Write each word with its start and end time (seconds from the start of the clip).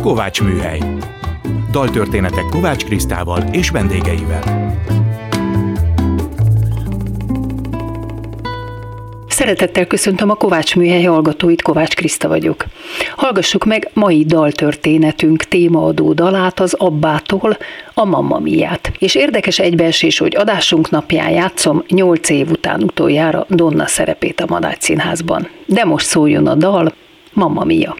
Kovács 0.00 0.42
Műhely. 0.42 0.80
Daltörténetek 1.70 2.44
Kovács 2.50 2.84
Krisztával 2.84 3.42
és 3.52 3.70
vendégeivel. 3.70 4.74
Szeretettel 9.28 9.86
köszöntöm 9.86 10.30
a 10.30 10.34
Kovács 10.34 10.76
Műhely 10.76 11.02
hallgatóit, 11.02 11.62
Kovács 11.62 11.94
Kriszta 11.94 12.28
vagyok. 12.28 12.64
Hallgassuk 13.16 13.64
meg 13.64 13.90
mai 13.94 14.24
daltörténetünk 14.24 15.42
témaadó 15.42 16.12
dalát 16.12 16.60
az 16.60 16.74
Abbától, 16.74 17.56
a 17.94 18.04
Mamma 18.04 18.38
Miát. 18.38 18.92
És 18.98 19.14
érdekes 19.14 19.58
egybeesés, 19.58 20.18
hogy 20.18 20.36
adásunk 20.36 20.90
napján 20.90 21.30
játszom 21.30 21.82
8 21.88 22.30
év 22.30 22.50
után 22.50 22.82
utoljára 22.82 23.46
Donna 23.48 23.86
szerepét 23.86 24.40
a 24.40 24.46
Madács 24.48 24.82
Színházban. 24.82 25.48
De 25.66 25.84
most 25.84 26.06
szóljon 26.06 26.46
a 26.46 26.54
dal, 26.54 26.92
Mamma 27.32 27.64
Mia. 27.64 27.96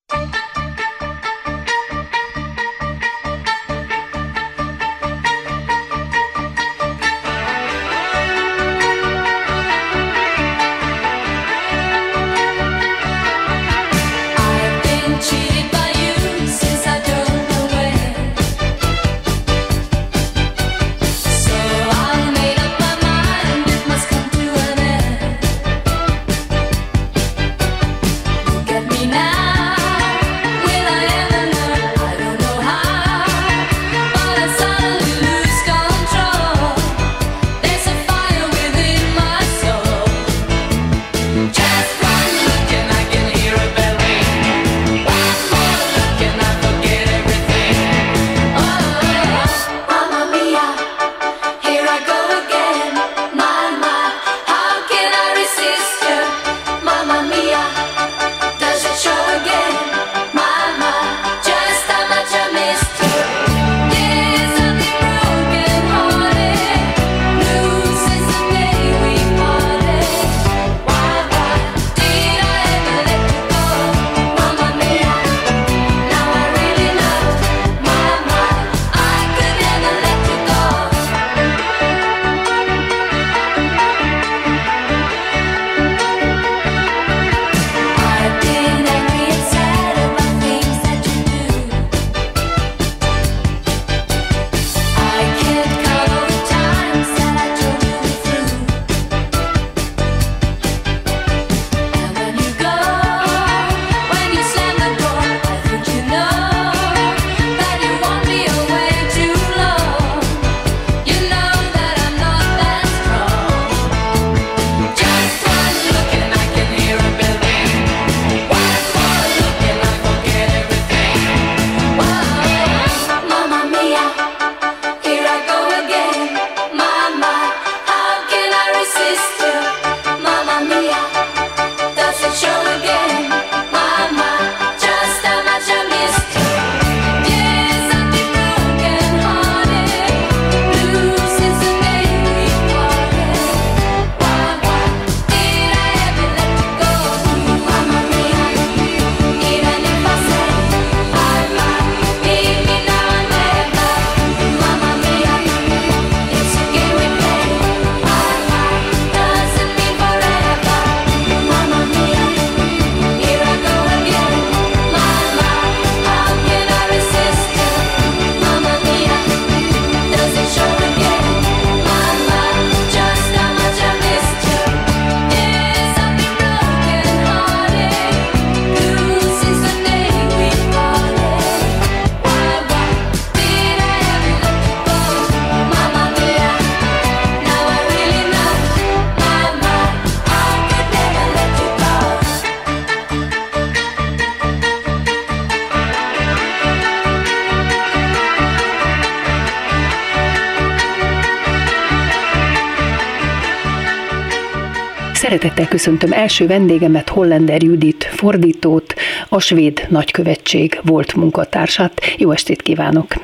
Szeretettel 205.28 205.68
köszöntöm 205.68 206.12
első 206.12 206.46
vendégemet, 206.46 207.08
Hollander 207.08 207.62
Judit 207.62 208.04
fordítót, 208.04 208.94
a 209.28 209.40
svéd 209.40 209.86
nagykövetség 209.88 210.80
volt 210.82 211.14
munkatársát. 211.14 212.00
Jó 212.16 212.30
estét 212.30 212.62
kívánok! 212.62 213.14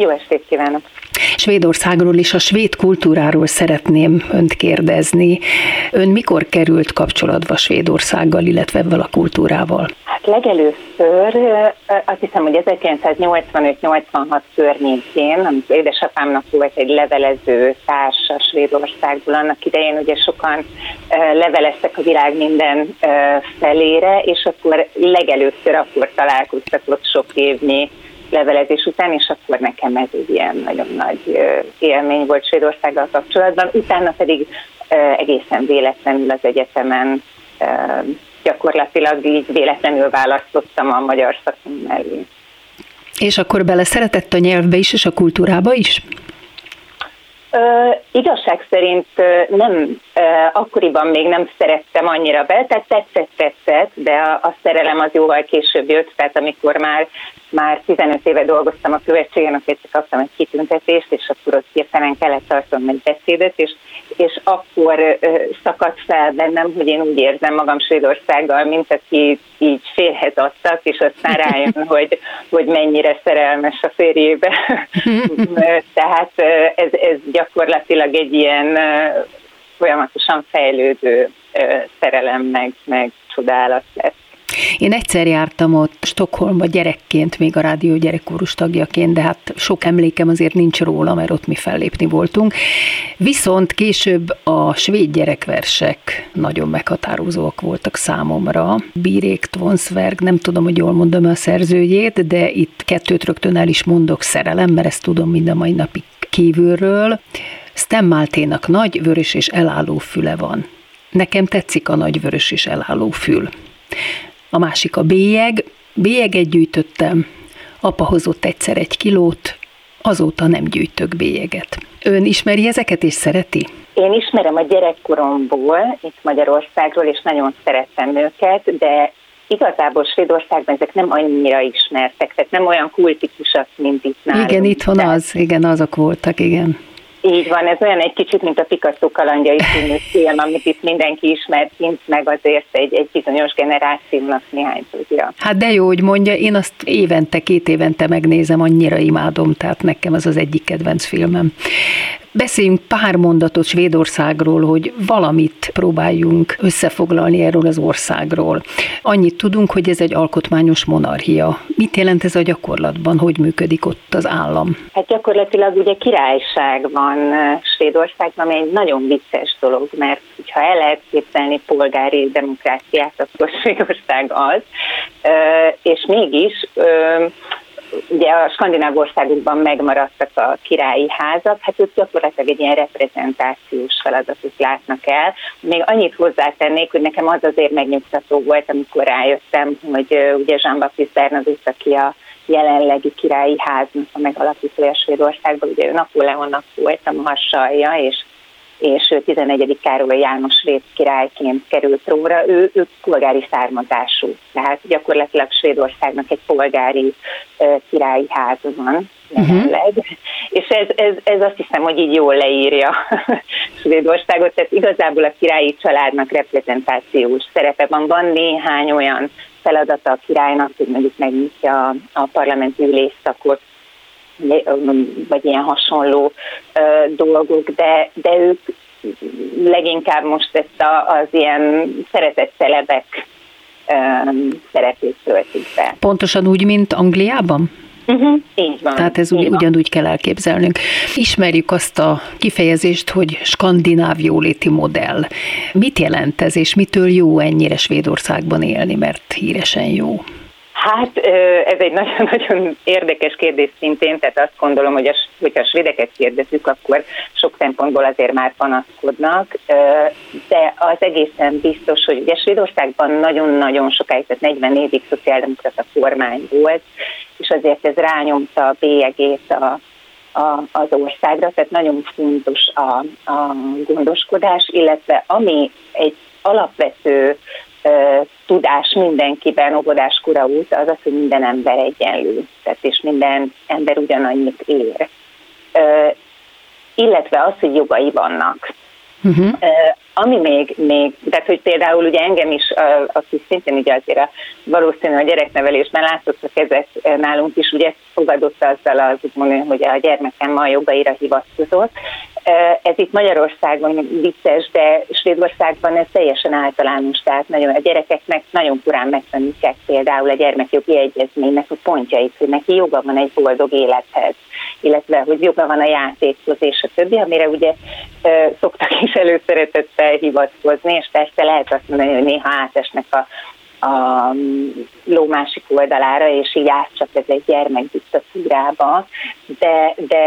Jó 0.00 0.08
estét 0.08 0.44
kívánok! 0.48 0.80
Svédországról 1.36 2.14
és 2.14 2.34
a 2.34 2.38
svéd 2.38 2.76
kultúráról 2.76 3.46
szeretném 3.46 4.24
önt 4.32 4.54
kérdezni. 4.54 5.38
Ön 5.92 6.08
mikor 6.08 6.46
került 6.48 6.92
kapcsolatba 6.92 7.56
Svédországgal, 7.56 8.44
illetve 8.44 8.78
ebben 8.78 9.00
a 9.00 9.08
kultúrával? 9.10 9.86
Hát 10.04 10.26
legelőször 10.26 11.62
azt 12.04 12.20
hiszem, 12.20 12.42
hogy 12.42 12.62
1985-86 12.64 14.40
környékén, 14.54 15.38
amikor 15.38 15.76
édesapámnak 15.76 16.44
volt 16.50 16.72
egy 16.74 16.88
levelező 16.88 17.74
társa 17.86 18.44
Svédországból, 18.50 19.34
annak 19.34 19.64
idején 19.64 19.98
ugye 19.98 20.14
sokan 20.14 20.64
leveleztek 21.32 21.98
a 21.98 22.02
világ 22.02 22.36
minden 22.36 22.96
felére, 23.58 24.20
és 24.24 24.44
akkor 24.44 24.88
legelőször 24.94 25.74
akkor 25.74 26.10
találkoztatott 26.14 27.06
sok 27.06 27.26
évnyi 27.34 27.90
levelezés 28.30 28.84
után, 28.84 29.12
és 29.12 29.28
akkor 29.28 29.58
nekem 29.58 29.96
ez 29.96 30.08
egy 30.12 30.30
ilyen 30.30 30.56
nagyon 30.56 30.88
nagy 30.96 31.38
élmény 31.78 32.26
volt 32.26 32.46
Svédországgal 32.46 33.08
kapcsolatban. 33.12 33.68
Utána 33.72 34.14
pedig 34.16 34.46
egészen 35.16 35.66
véletlenül 35.66 36.30
az 36.30 36.38
egyetemen 36.42 37.22
gyakorlatilag 38.42 39.24
így 39.24 39.52
véletlenül 39.52 40.10
választottam 40.10 40.92
a 40.92 41.00
magyar 41.00 41.36
szakon 41.44 41.84
mellé. 41.88 42.26
És 43.18 43.38
akkor 43.38 43.64
bele 43.64 43.84
szeretett 43.84 44.32
a 44.32 44.38
nyelvbe 44.38 44.76
is, 44.76 44.92
és 44.92 45.06
a 45.06 45.10
kultúrába 45.10 45.72
is? 45.74 46.02
Ö, 47.50 47.90
igazság 48.12 48.66
szerint 48.70 49.06
nem, 49.48 50.00
ö, 50.14 50.20
akkoriban 50.52 51.06
még 51.06 51.26
nem 51.26 51.50
szerettem 51.58 52.06
annyira 52.06 52.44
be, 52.44 52.66
tehát 52.68 52.84
tetszett, 52.88 53.30
tetszett, 53.36 53.90
de 53.94 54.12
a, 54.12 54.32
a 54.32 54.54
szerelem 54.62 55.00
az 55.00 55.10
jóval 55.12 55.42
később 55.42 55.90
jött, 55.90 56.12
tehát 56.16 56.36
amikor 56.36 56.76
már 56.76 57.08
már 57.50 57.82
15 57.86 58.26
éve 58.26 58.44
dolgoztam 58.44 58.92
a 58.92 59.00
követségen, 59.04 59.54
akkor 59.54 59.76
csak 59.82 59.90
kaptam 59.90 60.20
egy 60.20 60.30
kitüntetést, 60.36 61.06
és 61.08 61.30
akkor 61.30 61.54
ott 61.54 61.66
hirtelen 61.72 62.16
kellett 62.20 62.48
tartanom 62.48 62.88
egy 62.88 63.02
beszédet, 63.04 63.52
és, 63.56 63.70
és 64.16 64.40
akkor 64.44 65.18
ö, 65.20 65.42
szakadt 65.62 66.00
fel 66.06 66.32
bennem, 66.32 66.72
hogy 66.76 66.86
én 66.86 67.00
úgy 67.00 67.18
érzem 67.18 67.54
magam 67.54 67.78
Svédországgal, 67.78 68.64
mint 68.64 68.92
aki 68.92 69.38
így 69.58 69.82
férhez 69.94 70.32
adtak, 70.34 70.80
és 70.82 70.98
aztán 70.98 71.34
rájön, 71.34 71.84
hogy, 71.94 72.18
hogy 72.50 72.66
mennyire 72.66 73.20
szerelmes 73.24 73.80
a 73.82 73.92
férjébe. 73.94 74.80
Tehát 75.94 76.32
ez, 76.74 76.92
ez 76.92 77.16
gyakorlatilag 77.32 78.14
egy 78.14 78.32
ilyen 78.32 78.78
folyamatosan 79.76 80.46
fejlődő 80.50 81.28
szerelem, 82.00 82.42
meg, 82.42 82.72
meg 82.84 83.12
csodálat 83.34 83.84
lesz. 83.94 84.27
Én 84.78 84.92
egyszer 84.92 85.26
jártam 85.26 85.74
ott 85.74 85.96
Stockholmba 86.00 86.66
gyerekként, 86.66 87.38
még 87.38 87.56
a 87.56 87.60
rádió 87.60 87.96
gyerekkórus 87.96 88.54
tagjaként, 88.54 89.14
de 89.14 89.20
hát 89.20 89.52
sok 89.56 89.84
emlékem 89.84 90.28
azért 90.28 90.54
nincs 90.54 90.80
róla, 90.80 91.14
mert 91.14 91.30
ott 91.30 91.46
mi 91.46 91.54
fellépni 91.54 92.06
voltunk. 92.06 92.54
Viszont 93.16 93.72
később 93.72 94.36
a 94.42 94.74
svéd 94.74 95.10
gyerekversek 95.10 96.28
nagyon 96.32 96.68
meghatározóak 96.68 97.60
voltak 97.60 97.96
számomra. 97.96 98.76
Bírék 98.92 99.44
Tvonsverg, 99.44 100.20
nem 100.20 100.38
tudom, 100.38 100.64
hogy 100.64 100.76
jól 100.76 100.92
mondom 100.92 101.24
a 101.24 101.34
szerzőjét, 101.34 102.26
de 102.26 102.50
itt 102.50 102.82
kettőt 102.84 103.24
rögtön 103.24 103.56
el 103.56 103.68
is 103.68 103.84
mondok 103.84 104.22
szerelem, 104.22 104.70
mert 104.70 104.86
ezt 104.86 105.02
tudom 105.02 105.30
mind 105.30 105.48
a 105.48 105.54
mai 105.54 105.72
napig 105.72 106.02
kívülről. 106.30 107.20
Stemmálténak 107.74 108.68
nagy, 108.68 109.02
vörös 109.02 109.34
és 109.34 109.48
elálló 109.48 109.98
füle 109.98 110.36
van. 110.36 110.66
Nekem 111.10 111.46
tetszik 111.46 111.88
a 111.88 111.96
nagy 111.96 112.20
vörös 112.20 112.50
és 112.50 112.66
elálló 112.66 113.10
fül. 113.10 113.48
A 114.50 114.58
másik 114.58 114.96
a 114.96 115.02
bélyeg. 115.02 115.64
Bélyeget 115.94 116.48
gyűjtöttem, 116.48 117.26
apa 117.80 118.04
hozott 118.04 118.44
egyszer 118.44 118.76
egy 118.76 118.96
kilót, 118.96 119.58
azóta 120.02 120.46
nem 120.46 120.64
gyűjtök 120.64 121.16
bélyeget. 121.16 121.78
Ön 122.04 122.24
ismeri 122.24 122.66
ezeket 122.66 123.02
és 123.02 123.12
szereti? 123.12 123.66
Én 123.94 124.12
ismerem 124.12 124.56
a 124.56 124.62
gyerekkoromból, 124.62 125.98
itt 126.02 126.16
Magyarországról, 126.22 127.04
és 127.04 127.20
nagyon 127.22 127.54
szerettem 127.64 128.16
őket, 128.16 128.76
de 128.78 129.12
igazából 129.46 130.04
Svédországban 130.04 130.74
ezek 130.74 130.94
nem 130.94 131.06
annyira 131.10 131.60
ismertek, 131.60 132.34
tehát 132.34 132.50
nem 132.50 132.66
olyan 132.66 132.90
kultikusak, 132.90 133.66
mint 133.76 134.04
itt 134.04 134.18
nálunk. 134.22 134.50
Igen, 134.50 134.64
itthon 134.64 134.98
az, 134.98 135.34
igen, 135.34 135.64
azok 135.64 135.96
voltak, 135.96 136.40
igen. 136.40 136.78
Így 137.20 137.48
van, 137.48 137.66
ez 137.66 137.76
olyan 137.80 137.98
egy 137.98 138.12
kicsit, 138.12 138.42
mint 138.42 138.58
a 138.58 138.64
Picasso 138.64 139.10
kalandjai 139.10 139.58
című 139.58 139.96
film, 140.10 140.38
amit 140.38 140.64
itt 140.64 140.82
mindenki 140.82 141.30
ismer 141.30 141.70
kint, 141.78 142.00
meg 142.04 142.28
azért 142.28 142.66
egy, 142.70 142.94
egy 142.94 143.08
bizonyos 143.12 143.52
generációnak 143.52 144.42
néhány 144.50 144.84
tudja. 144.90 145.32
Hát 145.38 145.56
de 145.56 145.72
jó, 145.72 145.86
hogy 145.86 146.02
mondja, 146.02 146.34
én 146.34 146.54
azt 146.54 146.82
évente, 146.84 147.38
két 147.38 147.68
évente 147.68 148.06
megnézem, 148.08 148.60
annyira 148.60 148.96
imádom, 148.96 149.54
tehát 149.54 149.82
nekem 149.82 150.12
az 150.12 150.26
az 150.26 150.36
egyik 150.36 150.64
kedvenc 150.64 151.04
filmem. 151.06 151.52
Beszéljünk 152.38 152.80
pár 152.88 153.16
mondatot 153.16 153.64
Svédországról, 153.64 154.64
hogy 154.64 154.92
valamit 155.06 155.70
próbáljunk 155.72 156.56
összefoglalni 156.58 157.44
erről 157.44 157.66
az 157.66 157.78
országról. 157.78 158.62
Annyit 159.02 159.36
tudunk, 159.36 159.72
hogy 159.72 159.88
ez 159.88 160.00
egy 160.00 160.14
alkotmányos 160.14 160.84
monarchia. 160.84 161.58
Mit 161.76 161.96
jelent 161.96 162.24
ez 162.24 162.34
a 162.34 162.42
gyakorlatban? 162.42 163.18
Hogy 163.18 163.38
működik 163.38 163.86
ott 163.86 164.14
az 164.14 164.26
állam? 164.26 164.76
Hát 164.94 165.06
gyakorlatilag 165.06 165.76
ugye 165.76 165.94
királyság 165.94 166.90
van 166.92 167.18
Svédországban, 167.76 168.46
ami 168.46 168.54
egy 168.54 168.72
nagyon 168.72 169.06
vicces 169.06 169.56
dolog, 169.60 169.88
mert 169.96 170.20
ha 170.52 170.60
el 170.60 170.76
lehet 170.76 171.00
képzelni 171.10 171.60
polgári 171.66 172.30
demokráciát, 172.32 173.14
akkor 173.16 173.50
Svédország 173.60 174.32
az, 174.32 174.62
és 175.82 176.04
mégis 176.08 176.66
ugye 178.08 178.30
a 178.30 178.48
skandináv 178.48 178.96
országokban 178.96 179.56
megmaradtak 179.56 180.30
a 180.34 180.56
királyi 180.62 181.06
házak, 181.08 181.58
hát 181.60 181.74
ők 181.80 181.94
gyakorlatilag 181.94 182.50
egy 182.50 182.60
ilyen 182.60 182.74
reprezentációs 182.74 184.00
feladatot 184.02 184.52
látnak 184.56 185.06
el. 185.06 185.34
Még 185.60 185.82
annyit 185.86 186.14
hozzátennék, 186.14 186.90
hogy 186.90 187.00
nekem 187.00 187.28
az 187.28 187.44
azért 187.44 187.72
megnyugtató 187.72 188.42
volt, 188.42 188.70
amikor 188.70 189.04
rájöttem, 189.04 189.78
hogy 189.92 190.34
ugye 190.36 190.56
Jean-Baptiste 190.62 191.20
Bernadotte, 191.20 191.70
aki 191.70 191.92
a 191.94 192.14
jelenlegi 192.46 193.12
királyi 193.14 193.56
háznak 193.58 194.06
a 194.12 194.18
megalapítója 194.18 194.94
Svédországban, 194.94 195.68
ugye 195.68 195.86
ő 195.86 195.92
Napóleonnak 195.92 196.64
volt 196.74 197.00
a 197.04 197.12
marsalja, 197.12 197.92
és 197.92 198.16
és 198.78 199.14
11. 199.24 199.78
Károly 199.82 200.18
János 200.18 200.54
svéd 200.54 200.82
királyként 200.94 201.64
került 201.68 202.02
róra, 202.04 202.48
ő, 202.48 202.70
ő 202.74 202.86
polgári 203.02 203.46
származású. 203.50 204.36
Tehát 204.52 204.78
gyakorlatilag 204.82 205.52
Svédországnak 205.52 206.30
egy 206.30 206.40
polgári 206.46 207.14
uh, 207.58 207.80
királyi 207.90 208.26
háza 208.28 208.68
van 208.76 209.10
jelenleg. 209.28 209.86
Uh-huh. 209.86 210.04
És 210.48 210.68
ez, 210.68 210.86
ez, 210.96 211.14
ez 211.24 211.42
azt 211.42 211.56
hiszem, 211.56 211.82
hogy 211.82 211.98
így 211.98 212.14
jól 212.14 212.36
leírja 212.36 212.90
Svédországot, 213.80 214.54
tehát 214.54 214.72
igazából 214.72 215.24
a 215.24 215.32
királyi 215.38 215.76
családnak 215.80 216.32
reprezentációs 216.32 217.44
szerepe 217.52 217.86
van. 217.86 218.06
Van 218.06 218.24
néhány 218.24 218.90
olyan 218.90 219.30
feladata 219.62 220.10
a 220.10 220.18
királynak, 220.26 220.70
hogy 220.76 220.86
mondjuk 220.86 221.12
megnyitja 221.16 221.94
a 222.12 222.28
parlamenti 222.32 222.82
ülésszakot, 222.82 223.60
vagy 225.28 225.44
ilyen 225.44 225.62
hasonló 225.62 226.32
dolgok, 227.16 227.70
de, 227.70 228.10
de 228.14 228.38
ők 228.38 228.60
leginkább 229.64 230.24
most 230.24 230.50
ezt 230.52 230.82
a, 230.82 231.12
az 231.12 231.26
ilyen 231.30 231.94
szeretett 232.12 232.52
celebek 232.58 233.26
szerepét 234.72 235.16
töltik 235.24 235.66
be. 235.76 235.94
Pontosan 236.00 236.46
úgy, 236.46 236.64
mint 236.64 236.92
Angliában? 236.92 237.70
Uh-huh, 238.06 238.40
így 238.54 238.82
van. 238.82 238.94
Tehát 238.94 239.18
ez 239.18 239.32
ugy, 239.32 239.46
ugyanúgy 239.46 239.88
kell 239.88 240.06
elképzelnünk. 240.06 240.78
Ismerjük 241.14 241.70
azt 241.70 241.98
a 241.98 242.20
kifejezést, 242.38 243.10
hogy 243.10 243.38
skandináv 243.42 244.20
jóléti 244.20 244.68
modell. 244.68 245.22
Mit 245.72 245.98
jelent 245.98 246.40
ez, 246.40 246.56
és 246.56 246.74
mitől 246.74 247.08
jó 247.08 247.38
ennyire 247.38 247.76
Svédországban 247.76 248.62
élni, 248.62 248.94
mert 248.94 249.32
híresen 249.32 249.84
jó? 249.84 250.24
Hát 250.88 251.16
ez 251.66 251.78
egy 251.78 251.92
nagyon-nagyon 252.00 252.76
érdekes 252.84 253.34
kérdés 253.36 253.70
szintén, 253.78 254.18
tehát 254.18 254.38
azt 254.38 254.58
gondolom, 254.58 254.92
hogy 254.92 255.06
a, 255.06 255.14
hogyha 255.40 255.60
a 255.60 255.66
svédeket 255.66 256.10
kérdezzük, 256.16 256.66
akkor 256.66 257.04
sok 257.32 257.54
szempontból 257.58 258.04
azért 258.04 258.32
már 258.32 258.54
panaszkodnak, 258.56 259.54
de 260.48 260.74
az 260.78 260.96
egészen 260.98 261.60
biztos, 261.60 262.04
hogy 262.04 262.18
ugye 262.18 262.34
Svédországban 262.34 263.10
nagyon-nagyon 263.10 263.90
sokáig, 263.90 264.26
tehát 264.26 264.42
40 264.42 264.76
évig 264.76 265.02
szociáldemokrata 265.08 265.84
kormány 265.94 266.48
volt, 266.50 266.82
és 267.36 267.50
azért 267.50 267.86
ez 267.86 267.94
rányomta 267.94 268.66
a 268.66 268.76
bélyegét 268.80 269.50
a, 269.50 269.78
a, 270.40 270.62
az 270.72 270.86
országra, 270.90 271.50
tehát 271.54 271.70
nagyon 271.70 272.02
fontos 272.14 272.60
a, 272.74 273.04
a 273.32 273.54
gondoskodás, 273.86 274.68
illetve 274.72 275.24
ami 275.26 275.70
egy 275.92 276.16
alapvető 276.42 277.36
tudás 278.46 278.92
mindenkiben, 278.94 279.74
óvodás 279.74 280.20
kura 280.22 280.46
út, 280.46 280.74
az 280.74 280.88
az, 280.88 280.96
hogy 281.02 281.12
minden 281.12 281.44
ember 281.44 281.78
egyenlő, 281.78 282.48
tehát 282.62 282.78
és 282.80 283.00
minden 283.00 283.52
ember 283.66 283.98
ugyanannyit 283.98 284.62
ér. 284.66 285.08
Illetve 286.94 287.42
az, 287.42 287.52
hogy 287.60 287.74
jogai 287.74 288.10
vannak. 288.10 288.74
Uh-huh. 289.24 289.58
Ami 290.20 290.36
még, 290.36 290.74
még, 290.76 291.14
tehát 291.30 291.46
hogy 291.46 291.60
például 291.60 292.04
ugye 292.04 292.20
engem 292.20 292.50
is, 292.50 292.72
aki 293.12 293.42
szintén 293.48 293.74
ugye 293.74 293.94
azért 293.94 294.30
valószínű 294.64 295.14
a 295.14 295.22
gyereknevelésben 295.22 296.02
látszottak 296.02 296.50
ezek 296.54 296.86
nálunk 297.16 297.56
is, 297.56 297.72
ugye 297.72 297.94
fogadott 298.12 298.64
azzal 298.64 298.98
az 298.98 299.18
úgymond, 299.20 299.68
hogy 299.68 299.84
a 299.84 299.96
gyermekem 299.96 300.56
a 300.56 300.66
jogaira 300.66 301.14
hivatkozott. 301.18 301.90
Ez 302.82 302.94
itt 302.96 303.12
Magyarországon 303.12 304.08
vicces, 304.20 304.70
de 304.72 305.04
Svédországban 305.10 305.96
ez 305.96 306.06
teljesen 306.12 306.52
általános, 306.52 307.18
tehát 307.24 307.48
nagyon, 307.48 307.74
a 307.74 307.80
gyerekeknek 307.80 308.42
nagyon 308.50 308.80
kurán 308.84 309.08
megtanítják 309.08 309.74
például 309.86 310.30
a 310.30 310.34
gyermekjogi 310.34 310.98
egyezménynek 310.98 311.70
a 311.70 311.74
pontjait, 311.82 312.34
hogy 312.38 312.48
neki 312.48 312.74
joga 312.74 313.02
van 313.04 313.16
egy 313.16 313.30
boldog 313.34 313.72
élethez, 313.72 314.34
illetve 314.80 315.22
hogy 315.26 315.42
joga 315.42 315.66
van 315.66 315.80
a 315.80 315.88
játékhoz 315.88 316.56
és 316.58 316.82
a 316.82 316.88
többi, 316.94 317.18
amire 317.18 317.48
ugye 317.48 317.72
szoktak 318.60 319.00
is 319.00 319.12
előszeretettel 319.12 320.07
hivatkozni, 320.16 320.94
és 320.94 321.08
persze 321.12 321.44
lehet 321.44 321.72
azt 321.72 321.88
mondani, 321.88 322.12
hogy 322.12 322.22
néha 322.22 322.48
átesnek 322.48 323.04
a 323.10 323.26
a 323.80 324.34
ló 325.04 325.26
másik 325.26 325.64
oldalára, 325.68 326.28
és 326.28 326.56
így 326.56 326.68
átcsap 326.68 327.08
ez 327.12 327.24
egy 327.26 327.42
gyermekdiktatúrába, 327.46 329.06
de, 329.58 329.94
de 329.96 330.18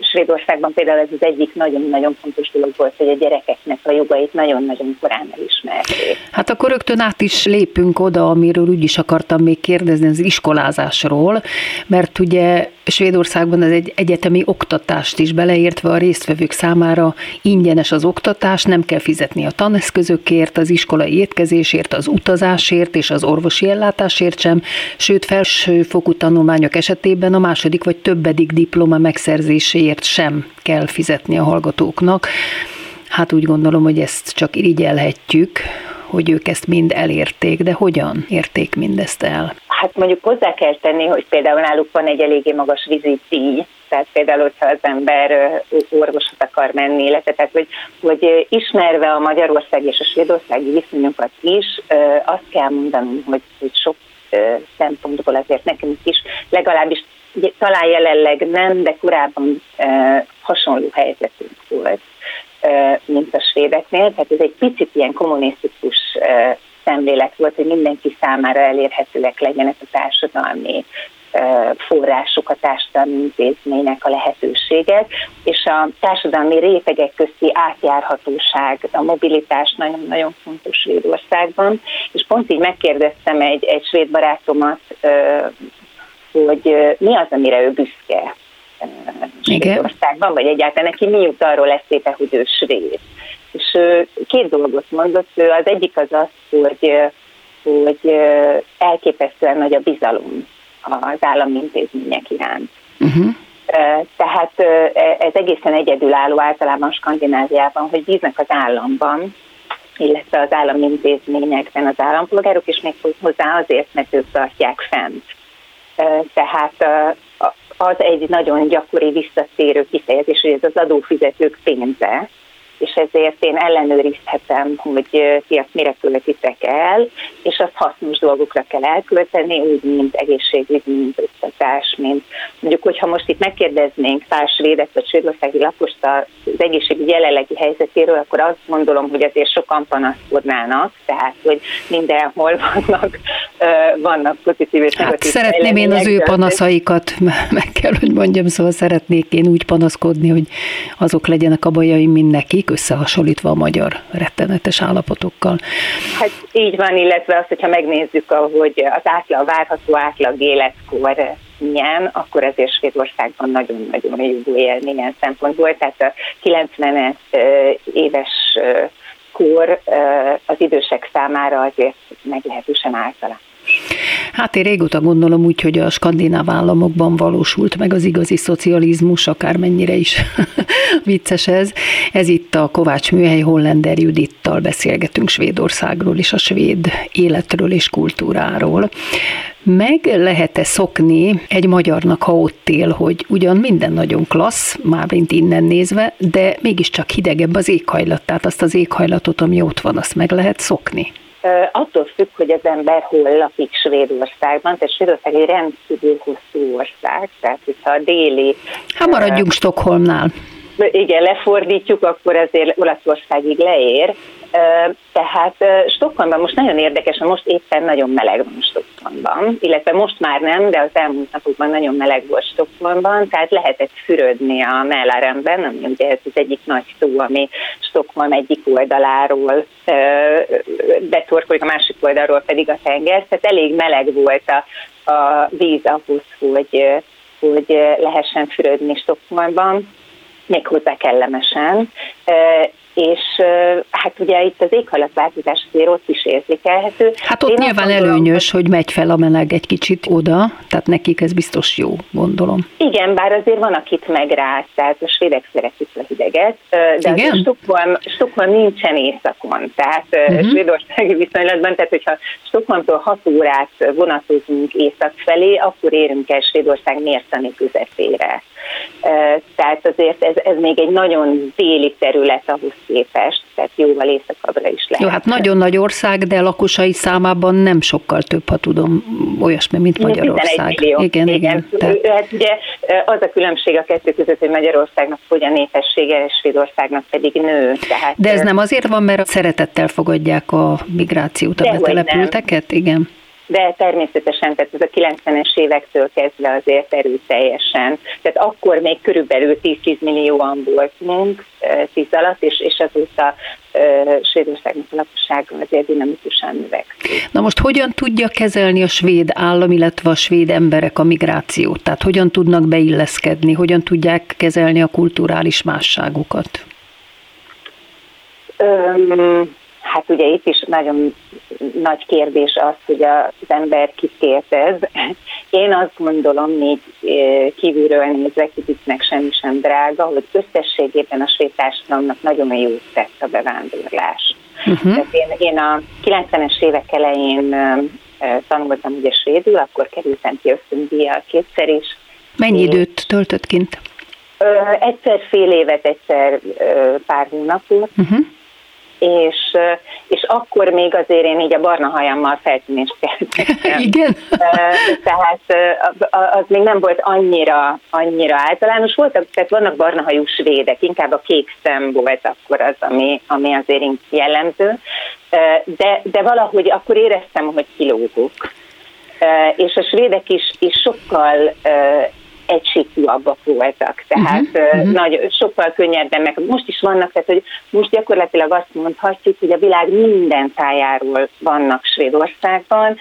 Svédországban 0.00 0.72
például 0.72 0.98
ez 0.98 1.08
az 1.12 1.26
egyik 1.26 1.54
nagyon-nagyon 1.54 2.16
fontos 2.20 2.50
dolog 2.50 2.70
volt, 2.76 2.94
hogy 2.96 3.08
a 3.08 3.14
gyerekeknek 3.14 3.78
a 3.82 3.92
jogait 3.92 4.32
nagyon-nagyon 4.32 4.96
korán 5.00 5.28
elismerték. 5.36 6.16
Hát 6.32 6.50
akkor 6.50 6.70
rögtön 6.70 7.00
át 7.00 7.20
is 7.20 7.44
lépünk 7.44 7.98
oda, 7.98 8.30
amiről 8.30 8.66
úgy 8.66 8.82
is 8.82 8.98
akartam 8.98 9.42
még 9.42 9.60
kérdezni, 9.60 10.06
az 10.06 10.18
iskolázásról, 10.18 11.42
mert 11.86 12.18
ugye 12.18 12.68
Svédországban 12.90 13.62
ez 13.62 13.70
egy 13.70 13.92
egyetemi 13.96 14.42
oktatást 14.44 15.18
is 15.18 15.32
beleértve 15.32 15.90
a 15.90 15.96
résztvevők 15.96 16.52
számára. 16.52 17.14
Ingyenes 17.42 17.92
az 17.92 18.04
oktatás, 18.04 18.64
nem 18.64 18.84
kell 18.84 18.98
fizetni 18.98 19.46
a 19.46 19.50
taneszközökért, 19.50 20.58
az 20.58 20.70
iskolai 20.70 21.16
étkezésért, 21.16 21.94
az 21.94 22.06
utazásért 22.06 22.96
és 22.96 23.10
az 23.10 23.24
orvosi 23.24 23.68
ellátásért 23.68 24.40
sem, 24.40 24.62
sőt 24.96 25.24
felsőfokú 25.24 26.14
tanulmányok 26.14 26.76
esetében 26.76 27.34
a 27.34 27.38
második 27.38 27.84
vagy 27.84 27.96
többedik 27.96 28.52
diploma 28.52 28.98
megszerzéséért 28.98 30.04
sem 30.04 30.46
kell 30.62 30.86
fizetni 30.86 31.38
a 31.38 31.44
hallgatóknak. 31.44 32.28
Hát 33.08 33.32
úgy 33.32 33.44
gondolom, 33.44 33.82
hogy 33.82 33.98
ezt 33.98 34.30
csak 34.30 34.56
irigyelhetjük, 34.56 35.60
hogy 36.10 36.30
ők 36.30 36.48
ezt 36.48 36.66
mind 36.66 36.92
elérték, 36.94 37.62
de 37.62 37.72
hogyan 37.72 38.24
érték 38.28 38.74
mindezt 38.74 39.22
el? 39.22 39.54
Hát 39.66 39.96
mondjuk 39.96 40.24
hozzá 40.24 40.54
kell 40.54 40.76
tenni, 40.80 41.06
hogy 41.06 41.26
például 41.28 41.60
náluk 41.60 41.88
van 41.92 42.06
egy 42.06 42.20
eléggé 42.20 42.52
magas 42.52 42.86
viziti, 42.88 43.66
tehát 43.88 44.06
például, 44.12 44.42
hogyha 44.42 44.66
az 44.66 44.78
ember 44.80 45.62
orvosot 45.90 46.42
akar 46.42 46.70
menni, 46.72 47.04
illetve 47.04 47.32
tehát, 47.32 47.52
hogy, 47.52 47.66
hogy 48.00 48.46
ismerve 48.48 49.12
a 49.12 49.18
Magyarország 49.18 49.84
és 49.84 50.00
a 50.00 50.04
svédországi 50.04 50.70
viszonyokat 50.70 51.30
is, 51.40 51.80
azt 52.24 52.48
kell 52.50 52.68
mondanom, 52.68 53.22
hogy, 53.26 53.42
hogy 53.58 53.76
sok 53.76 53.96
szempontból 54.78 55.34
azért 55.34 55.64
nekünk 55.64 55.98
is 56.02 56.22
legalábbis 56.50 57.04
talán 57.58 57.86
jelenleg 57.86 58.48
nem, 58.50 58.82
de 58.82 58.96
korábban 59.00 59.62
hasonló 60.40 60.88
helyzetünk 60.92 61.52
volt, 61.68 62.00
mint 63.04 63.34
a 63.34 63.40
svédeknél. 63.52 64.14
Tehát 64.14 64.32
ez 64.32 64.40
egy 64.40 64.54
picit 64.58 64.90
ilyen 64.92 65.12
kommunisztikus 65.12 65.96
szemlélet 66.84 67.36
volt, 67.36 67.54
hogy 67.54 67.66
mindenki 67.66 68.16
számára 68.20 68.60
elérhetőek 68.60 69.40
legyenek 69.40 69.74
a 69.80 69.86
társadalmi 69.90 70.84
források, 71.76 72.48
a 72.48 72.56
társadalmi 72.60 73.12
intézménynek 73.12 74.04
a 74.04 74.08
lehetőségek, 74.08 75.12
és 75.44 75.64
a 75.64 75.88
társadalmi 76.00 76.58
rétegek 76.58 77.12
közti 77.14 77.50
átjárhatóság, 77.52 78.88
a 78.92 79.02
mobilitás 79.02 79.74
nagyon-nagyon 79.76 80.34
fontos 80.42 80.76
Svédországban, 80.76 81.80
és 82.12 82.24
pont 82.28 82.52
így 82.52 82.58
megkérdeztem 82.58 83.40
egy, 83.40 83.64
egy 83.64 83.84
svéd 83.84 84.08
barátomat, 84.10 84.80
hogy 86.32 86.96
mi 86.98 87.16
az, 87.16 87.26
amire 87.30 87.60
ő 87.60 87.70
büszke 87.70 88.34
Svédországban, 89.42 90.32
vagy 90.34 90.46
egyáltalán 90.46 90.90
neki 90.90 91.06
mi 91.06 91.20
jut 91.20 91.42
arról 91.42 91.70
eszébe, 91.70 92.14
hogy 92.16 92.28
ő 92.30 92.44
svéd. 92.44 92.98
És 93.52 93.74
ő 93.74 94.08
két 94.26 94.48
dolgot 94.48 94.90
mondott, 94.90 95.28
ő 95.34 95.50
az 95.50 95.66
egyik 95.66 95.96
az 95.96 96.12
az, 96.12 96.58
hogy, 96.60 96.92
hogy 97.62 98.16
elképesztően 98.78 99.58
nagy 99.58 99.74
a 99.74 99.80
bizalom 99.80 100.46
az 100.82 101.18
állami 101.20 101.58
intézmények 101.58 102.30
iránt. 102.30 102.70
Uh-huh. 103.00 103.34
Tehát 104.16 104.52
ez 105.18 105.32
egészen 105.32 105.74
egyedülálló 105.74 106.40
általában 106.40 106.92
Skandináviában, 106.92 107.88
hogy 107.88 108.04
bíznak 108.04 108.38
az 108.38 108.46
államban, 108.48 109.34
illetve 109.96 110.40
az 110.40 110.52
állami 110.52 110.82
intézményekben 110.82 111.86
az 111.86 111.94
állampolgárok, 111.96 112.66
és 112.66 112.80
még 112.80 112.94
hozzá 113.20 113.58
azért, 113.58 113.88
mert 113.92 114.14
ők 114.14 114.30
tartják 114.32 114.88
fent. 114.90 115.24
Tehát 116.34 116.84
az 117.78 117.96
egy 117.98 118.28
nagyon 118.28 118.68
gyakori 118.68 119.10
visszatérő 119.10 119.86
kifejezés, 119.90 120.40
hogy 120.40 120.50
ez 120.50 120.70
az 120.74 120.82
adófizetők 120.82 121.58
pénze, 121.64 122.28
és 122.78 122.90
ezért 122.94 123.44
én 123.44 123.56
ellenőrizhetem, 123.56 124.74
hogy 124.76 125.08
ti 125.48 125.56
azt 125.56 125.74
mire 125.74 125.94
költitek 126.00 126.56
el, 126.60 127.08
és 127.42 127.58
azt 127.58 127.74
hasznos 127.74 128.18
dolgokra 128.18 128.64
kell 128.68 128.84
elkölteni, 128.84 129.58
úgy, 129.58 129.82
mint 129.82 130.14
egészségügy, 130.14 130.82
mint 130.84 131.18
oktatás, 131.18 131.94
mint 131.98 132.24
mondjuk, 132.60 132.82
hogyha 132.82 133.06
most 133.06 133.28
itt 133.28 133.38
megkérdeznénk 133.38 134.24
pár 134.28 134.48
svédet 134.48 134.88
vagy 134.92 135.06
svédországi 135.08 135.58
lakost 135.58 135.96
az 136.00 136.52
egészségügy 136.58 137.08
jelenlegi 137.08 137.56
helyzetéről, 137.56 138.18
akkor 138.18 138.40
azt 138.40 138.58
gondolom, 138.66 139.10
hogy 139.10 139.22
azért 139.22 139.52
sokan 139.52 139.86
panaszkodnának, 139.88 140.92
tehát, 141.06 141.34
hogy 141.42 141.60
mindenhol 141.88 142.56
vannak, 142.56 143.18
vannak 144.02 144.36
pozitív 144.42 144.82
és 144.82 144.94
hát 144.94 145.04
negatív 145.04 145.32
hát 145.32 145.42
szeretném 145.42 145.76
én 145.76 145.92
az 145.92 146.06
ő 146.06 146.18
panaszaikat, 146.24 147.14
meg 147.58 147.68
kell, 147.72 147.92
hogy 148.00 148.12
mondjam, 148.12 148.46
szóval 148.46 148.72
szeretnék 148.72 149.32
én 149.32 149.46
úgy 149.46 149.64
panaszkodni, 149.64 150.28
hogy 150.28 150.44
azok 150.98 151.26
legyenek 151.26 151.64
a 151.64 151.70
bajaim, 151.70 152.10
mint 152.10 152.30
nekik, 152.30 152.67
mondjuk 152.68 152.70
összehasonlítva 152.70 153.50
a 153.50 153.54
magyar 153.54 153.92
rettenetes 154.10 154.82
állapotokkal. 154.82 155.58
Hát 156.18 156.30
így 156.52 156.76
van, 156.76 156.96
illetve 156.96 157.38
azt, 157.38 157.48
hogyha 157.48 157.68
megnézzük, 157.68 158.30
hogy 158.30 158.84
az 158.94 159.02
átlag, 159.04 159.46
várható 159.46 159.96
átlag 159.96 160.40
életkor 160.40 161.36
milyen, 161.58 162.10
akkor 162.12 162.44
ezért 162.44 162.72
Svédországban 162.72 163.50
nagyon-nagyon 163.50 164.20
jó 164.46 164.56
élni 164.56 164.92
ilyen 164.92 165.14
szempontból. 165.20 165.76
Tehát 165.76 166.00
a 166.00 166.12
90-es 166.44 167.16
éves 167.92 168.58
kor 169.32 169.80
az 170.46 170.56
idősek 170.58 171.10
számára 171.12 171.60
azért 171.60 171.96
meglehetősen 172.22 172.94
általános. 172.94 173.46
Hát 174.32 174.56
én 174.56 174.62
régóta 174.62 175.00
gondolom 175.00 175.44
úgy, 175.44 175.60
hogy 175.60 175.78
a 175.78 175.90
skandináv 175.90 176.50
államokban 176.50 177.16
valósult 177.16 177.76
meg 177.76 177.92
az 177.92 178.04
igazi 178.04 178.36
szocializmus, 178.36 179.26
akármennyire 179.26 179.94
is 179.94 180.16
vicces 181.04 181.46
ez. 181.46 181.72
Ez 182.12 182.28
itt 182.28 182.54
a 182.54 182.68
Kovács 182.72 183.12
Műhely 183.12 183.40
Hollender 183.40 183.98
Judittal 183.98 184.60
beszélgetünk 184.60 185.28
Svédországról 185.28 186.18
és 186.18 186.32
a 186.32 186.38
svéd 186.38 186.90
életről 187.12 187.72
és 187.72 187.88
kultúráról. 187.88 188.90
Meg 189.62 190.00
lehet-e 190.04 190.64
szokni 190.64 191.42
egy 191.48 191.66
magyarnak, 191.66 192.22
ha 192.22 192.34
ott 192.34 192.68
él, 192.68 192.90
hogy 192.90 193.24
ugyan 193.28 193.56
minden 193.56 193.92
nagyon 193.92 194.26
klassz, 194.26 194.78
mármint 194.82 195.32
innen 195.32 195.64
nézve, 195.64 196.14
de 196.18 196.56
mégiscsak 196.60 197.10
hidegebb 197.10 197.54
az 197.54 197.68
éghajlat, 197.68 198.22
tehát 198.22 198.46
azt 198.46 198.62
az 198.62 198.74
éghajlatot, 198.74 199.40
ami 199.40 199.60
ott 199.60 199.80
van, 199.80 199.96
azt 199.96 200.14
meg 200.14 200.30
lehet 200.30 200.60
szokni? 200.60 201.12
Attól 201.72 202.08
függ, 202.14 202.28
hogy 202.36 202.50
az 202.50 202.60
ember 202.62 203.02
hol 203.02 203.36
lakik 203.36 203.74
Svédországban, 203.74 204.78
tehát 204.78 204.94
Svédország 204.94 205.34
egy 205.34 205.48
rendkívül 205.48 206.16
hosszú 206.18 206.76
ország, 206.76 207.30
tehát 207.40 207.58
hogyha 207.64 207.90
a 207.90 207.98
déli... 207.98 208.56
Hát 208.94 209.08
maradjunk 209.08 209.52
Stockholmnál. 209.52 210.28
Igen, 210.90 211.22
lefordítjuk, 211.22 212.02
akkor 212.02 212.36
azért 212.36 212.78
Olaszországig 212.78 213.58
leér, 213.58 214.14
tehát 215.12 215.54
Stockholmban 215.88 216.40
most 216.40 216.54
nagyon 216.54 216.78
érdekes, 216.78 217.18
most 217.18 217.46
éppen 217.46 217.82
nagyon 217.82 218.10
meleg 218.10 218.44
van 218.44 218.58
Stockholmban, 218.60 219.58
illetve 219.60 219.92
most 219.92 220.20
már 220.20 220.40
nem, 220.40 220.70
de 220.70 220.80
az 220.80 220.90
elmúlt 220.92 221.32
napokban 221.32 221.70
nagyon 221.70 221.94
meleg 221.94 222.26
volt 222.26 222.44
Stockholmban, 222.44 223.28
tehát 223.28 223.50
lehetett 223.50 223.90
fürödni 224.04 224.62
a 224.62 224.82
Mäláremben, 224.82 225.64
ami 225.64 225.78
ugye 225.82 226.08
ez 226.08 226.18
az 226.24 226.32
egyik 226.34 226.60
nagy 226.64 226.94
tó, 226.98 227.08
ami 227.18 227.48
Stockholm 227.80 228.32
egyik 228.32 228.60
oldaláról 228.64 229.64
betorkolik, 231.00 231.62
a 231.62 231.66
másik 231.66 231.96
oldalról 232.00 232.42
pedig 232.46 232.70
a 232.70 232.78
tenger, 232.82 233.24
tehát 233.28 233.44
elég 233.44 233.74
meleg 233.74 234.12
volt 234.12 234.42
a, 234.46 234.64
a 235.12 235.48
víz 235.50 235.82
ahhoz, 235.84 236.22
hogy, 236.38 236.86
hogy 237.40 237.64
lehessen 238.00 238.46
fürödni 238.46 238.94
Stockholmban 238.94 239.88
méghozzá 240.46 240.96
kellemesen, 240.96 241.92
és 242.98 243.20
hát 243.90 244.12
ugye 244.18 244.42
itt 244.42 244.62
az 244.62 244.68
éghajlatváltozás 244.70 245.66
azért 245.72 245.88
ott 245.88 246.02
is 246.06 246.26
érzékelhető. 246.26 247.12
Hát 247.16 247.42
ott 247.42 247.50
Én 247.50 247.56
nyilván 247.60 247.86
gondolom, 247.86 248.10
előnyös, 248.10 248.50
hogy 248.50 248.68
megy 248.68 248.92
fel 248.92 249.10
a 249.10 249.16
meleg 249.16 249.52
egy 249.52 249.66
kicsit 249.66 250.06
oda, 250.10 250.50
tehát 250.68 250.86
nekik 250.86 251.20
ez 251.20 251.32
biztos 251.32 251.78
jó, 251.78 251.96
gondolom. 252.10 252.66
Igen, 252.76 253.14
bár 253.14 253.32
azért 253.32 253.58
van, 253.58 253.72
akit 253.72 254.08
megráz, 254.08 254.64
tehát 254.74 254.96
a 255.00 255.08
svédek 255.08 255.48
szeretik 255.52 255.88
a 255.94 256.00
hideget, 256.08 256.56
de 256.70 257.12
Igen? 257.16 257.36
Stockholm, 257.36 257.96
Stockholm 258.00 258.50
nincsen 258.50 258.96
éjszakon, 258.96 259.72
tehát 259.76 260.06
uh-huh. 260.10 260.48
svédországi 260.50 261.14
viszonylatban, 261.14 261.74
tehát 261.74 261.90
hogyha 261.90 262.18
Stockholmtól 262.46 263.00
6 263.04 263.18
órát 263.24 263.70
vonatozunk 263.94 264.74
észak 264.74 265.12
felé, 265.16 265.56
akkor 265.56 265.92
érünk 265.92 266.30
el 266.30 266.40
Svédország 266.40 267.02
mérszani 267.02 267.54
közepére. 267.54 268.42
Tehát 269.56 269.86
azért 269.86 270.24
ez, 270.24 270.34
ez 270.44 270.58
még 270.60 270.80
egy 270.80 270.90
nagyon 270.90 271.52
déli 271.56 271.94
terület 271.98 272.42
ahhoz 272.46 272.72
képest, 272.88 273.42
tehát 273.54 273.70
jóval 273.74 274.08
északabbra 274.08 274.68
is 274.68 274.86
lehet. 274.88 275.04
Jó, 275.04 275.08
hát 275.08 275.24
nagyon 275.24 275.56
nagy 275.56 275.76
ország, 275.76 276.18
de 276.24 276.40
lakosai 276.40 276.92
számában 276.92 277.54
nem 277.54 277.80
sokkal 277.80 278.22
több, 278.22 278.48
ha 278.48 278.56
tudom, 278.56 279.04
olyasmi, 279.40 279.78
mint 279.78 279.98
Magyarország. 279.98 280.80
Millió. 280.80 281.00
Igen, 281.00 281.28
igen. 281.28 281.36
igen. 281.36 281.68
Tehát... 281.78 282.06
Hát 282.06 282.32
ugye 282.32 282.50
az 283.06 283.18
a 283.20 283.30
különbség 283.32 283.76
a 283.76 283.82
kettő 283.82 284.12
között, 284.12 284.38
hogy 284.38 284.50
Magyarországnak 284.50 285.18
fogy 285.28 285.44
a 285.44 285.50
népessége, 285.50 286.24
és 286.24 286.32
Svédországnak 286.40 287.04
pedig 287.10 287.32
nő. 287.34 287.72
Tehát... 287.88 288.14
De 288.16 288.30
ez 288.30 288.40
nem 288.40 288.58
azért 288.58 288.86
van, 288.86 289.02
mert 289.02 289.26
szeretettel 289.26 289.88
fogadják 289.88 290.52
a 290.52 290.78
migrációt, 290.96 291.60
a 291.60 291.70
betelepülteket? 291.70 292.72
Igen. 292.72 293.08
De 293.48 293.74
természetesen, 293.76 294.54
tehát 294.54 294.74
ez 294.74 294.80
a 294.80 295.18
90-es 295.24 295.54
évektől 295.54 296.10
kezdve 296.14 296.60
azért 296.60 296.92
erőteljesen. 296.94 297.98
Tehát 298.22 298.38
akkor 298.38 298.78
még 298.78 299.00
körülbelül 299.00 299.58
10-10 299.62 299.98
millióan 299.98 300.62
voltunk 300.74 301.44
10 301.94 302.06
alatt, 302.10 302.42
és, 302.42 302.60
és 302.60 302.84
azóta 302.88 303.34
Svédországnak 304.22 304.86
a 304.90 304.94
lakossága 304.94 305.64
azért 305.64 305.86
dinamikusan 305.86 306.56
növekszik. 306.56 307.28
Na 307.32 307.40
most 307.40 307.58
hogyan 307.58 307.92
tudja 307.94 308.28
kezelni 308.28 308.82
a 308.82 308.88
svéd 308.88 309.30
állam, 309.34 309.70
illetve 309.70 310.10
a 310.10 310.14
svéd 310.14 310.50
emberek 310.50 310.98
a 310.98 311.04
migrációt? 311.04 311.82
Tehát 311.82 312.02
hogyan 312.02 312.30
tudnak 312.30 312.68
beilleszkedni, 312.68 313.52
hogyan 313.52 313.82
tudják 313.82 314.34
kezelni 314.36 314.82
a 314.82 314.86
kulturális 314.86 315.62
másságukat? 315.62 316.64
Öm, 318.56 319.56
hát 319.92 320.04
ugye 320.06 320.26
itt 320.26 320.46
is 320.46 320.64
nagyon 320.66 321.14
nagy 321.82 322.06
kérdés 322.06 322.54
az, 322.54 322.74
hogy 322.86 323.02
az 323.02 323.48
ember 323.48 323.92
kit 323.94 324.12
kérdez. 324.18 324.80
Én 325.50 325.74
azt 325.74 325.92
gondolom, 325.96 326.50
még 326.50 326.78
kívülről 327.56 328.04
nézve, 328.04 328.48
meg 328.84 329.00
semmi 329.00 329.30
sem 329.30 329.60
drága, 329.60 330.04
hogy 330.04 330.26
összességében 330.32 331.20
a 331.20 331.26
svéd 331.26 331.52
társadalomnak 331.56 332.22
nagyon 332.22 332.54
jó 332.54 332.70
tett 332.92 333.16
a 333.18 333.26
bevándorlás. 333.26 334.36
Uh-huh. 334.66 334.94
Tehát 334.94 335.06
én, 335.10 335.28
én 335.38 335.58
a 335.58 335.80
90-es 336.04 336.62
évek 336.62 336.92
elején 336.92 337.56
tanultam 338.48 338.92
ugye 338.92 339.10
svédül, 339.10 339.56
akkor 339.56 339.88
kerültem 339.88 340.38
ki 340.42 340.50
ösztöndíjjal 340.50 341.22
kétszer 341.26 341.68
is. 341.68 341.96
Mennyi 342.36 342.62
időt 342.62 343.06
töltött 343.06 343.46
kint? 343.46 343.78
Egyszer 344.80 345.20
fél 345.28 345.50
évet, 345.50 345.86
egyszer 345.86 346.40
pár 347.06 347.26
hónapot. 347.30 347.90
Uh-huh 347.96 348.26
és, 348.98 349.56
és 350.08 350.24
akkor 350.26 350.68
még 350.68 350.94
azért 350.94 351.24
én 351.24 351.40
így 351.40 351.54
a 351.54 351.60
barna 351.60 351.88
hajammal 351.88 352.38
feltűnést 352.42 352.96
keltettem. 353.00 353.80
Igen. 353.80 354.16
Tehát 355.04 355.40
az 356.10 356.44
még 356.46 356.62
nem 356.62 356.80
volt 356.80 357.00
annyira, 357.02 357.78
annyira 357.90 358.36
általános. 358.38 358.94
Voltak, 358.94 359.24
tehát 359.32 359.50
vannak 359.50 359.76
barna 359.76 360.02
hajú 360.02 360.26
svédek, 360.26 360.82
inkább 360.82 361.12
a 361.12 361.22
kék 361.24 361.56
szem 361.62 361.92
volt 361.92 362.20
akkor 362.22 362.60
az, 362.60 362.74
ami, 362.78 363.20
ami 363.26 363.54
azért 363.54 363.84
jellemző. 364.10 364.78
De, 365.64 366.00
de 366.02 366.22
valahogy 366.22 366.70
akkor 366.70 366.96
éreztem, 366.96 367.46
hogy 367.54 367.66
kilógok. 367.76 368.32
És 369.56 369.74
a 369.76 369.82
svédek 369.82 370.28
is, 370.28 370.50
is 370.58 370.80
sokkal 370.80 371.54
egységűabbak 372.48 373.38
voltak, 373.44 374.04
tehát 374.08 374.46
uh-huh. 374.52 374.92
nagy, 374.92 375.26
sokkal 375.38 375.72
könnyebben, 375.72 376.20
meg 376.20 376.40
most 376.46 376.68
is 376.68 376.80
vannak, 376.80 377.12
tehát 377.12 377.28
hogy 377.28 377.42
most 377.70 377.90
gyakorlatilag 377.90 378.52
azt 378.52 378.74
mondhatjuk, 378.74 379.36
hogy 379.38 379.52
a 379.52 379.58
világ 379.58 379.88
minden 379.88 380.52
tájáról 380.54 381.28
vannak 381.38 381.84
Svédországban, 381.84 382.98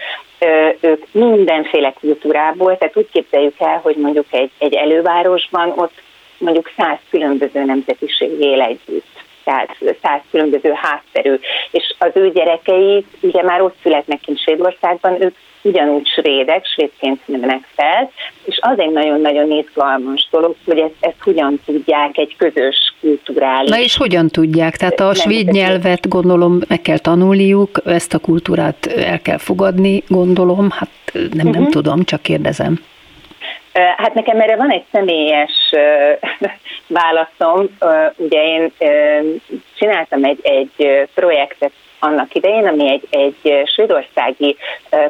ők 0.79 1.05
mindenféle 1.11 1.93
kultúrából, 1.99 2.77
tehát 2.77 2.97
úgy 2.97 3.09
képzeljük 3.11 3.55
el, 3.59 3.79
hogy 3.83 3.95
mondjuk 3.95 4.25
egy, 4.29 4.51
egy 4.57 4.73
elővárosban 4.73 5.73
ott 5.75 6.01
mondjuk 6.37 6.71
száz 6.77 6.97
különböző 7.09 7.63
nemzetiség 7.63 8.39
él 8.39 8.61
együtt 8.61 9.25
tehát 9.43 9.77
száz 10.01 10.21
különböző 10.31 10.71
hátterű, 10.73 11.39
és 11.71 11.95
az 11.97 12.11
ő 12.13 12.31
gyerekei 12.31 13.05
ugye 13.21 13.43
már 13.43 13.61
ott 13.61 13.75
születnek 13.81 14.19
kint 14.19 14.39
Svédországban, 14.39 15.21
ők 15.21 15.35
ugyanúgy 15.67 16.07
svédek, 16.07 16.65
svédként 16.65 17.27
nőnek 17.27 17.67
fel, 17.75 18.11
és 18.45 18.57
az 18.61 18.79
egy 18.79 18.91
nagyon-nagyon 18.91 19.51
izgalmas 19.51 20.27
dolog, 20.31 20.55
hogy 20.65 20.77
ezt, 20.77 20.95
ezt 20.99 21.21
hogyan 21.23 21.59
tudják 21.65 22.17
egy 22.17 22.35
közös 22.37 22.93
kulturális... 23.01 23.69
Na 23.69 23.79
és 23.79 23.97
hogyan 23.97 24.27
tudják? 24.27 24.75
Tehát 24.75 24.99
a 24.99 25.13
svéd 25.13 25.51
nyelvet 25.51 26.07
gondolom 26.07 26.59
meg 26.67 26.81
kell 26.81 26.97
tanulniuk, 26.97 27.81
ezt 27.85 28.13
a 28.13 28.19
kultúrát 28.19 28.85
el 28.85 29.21
kell 29.21 29.37
fogadni, 29.37 30.03
gondolom, 30.07 30.69
hát 30.71 30.89
nem, 31.13 31.29
nem 31.33 31.47
uh-huh. 31.47 31.69
tudom, 31.69 32.03
csak 32.03 32.21
kérdezem. 32.21 32.79
Hát 33.97 34.13
nekem 34.13 34.39
erre 34.39 34.55
van 34.55 34.71
egy 34.71 34.83
személyes 34.91 35.71
válaszom. 36.87 37.77
Ugye 38.15 38.43
én 38.43 38.71
csináltam 39.77 40.23
egy, 40.23 40.39
egy 40.41 41.07
projektet 41.13 41.71
annak 41.99 42.35
idején, 42.35 42.67
ami 42.67 42.89
egy, 42.89 43.07
egy 43.09 43.67
svédországi 43.75 44.55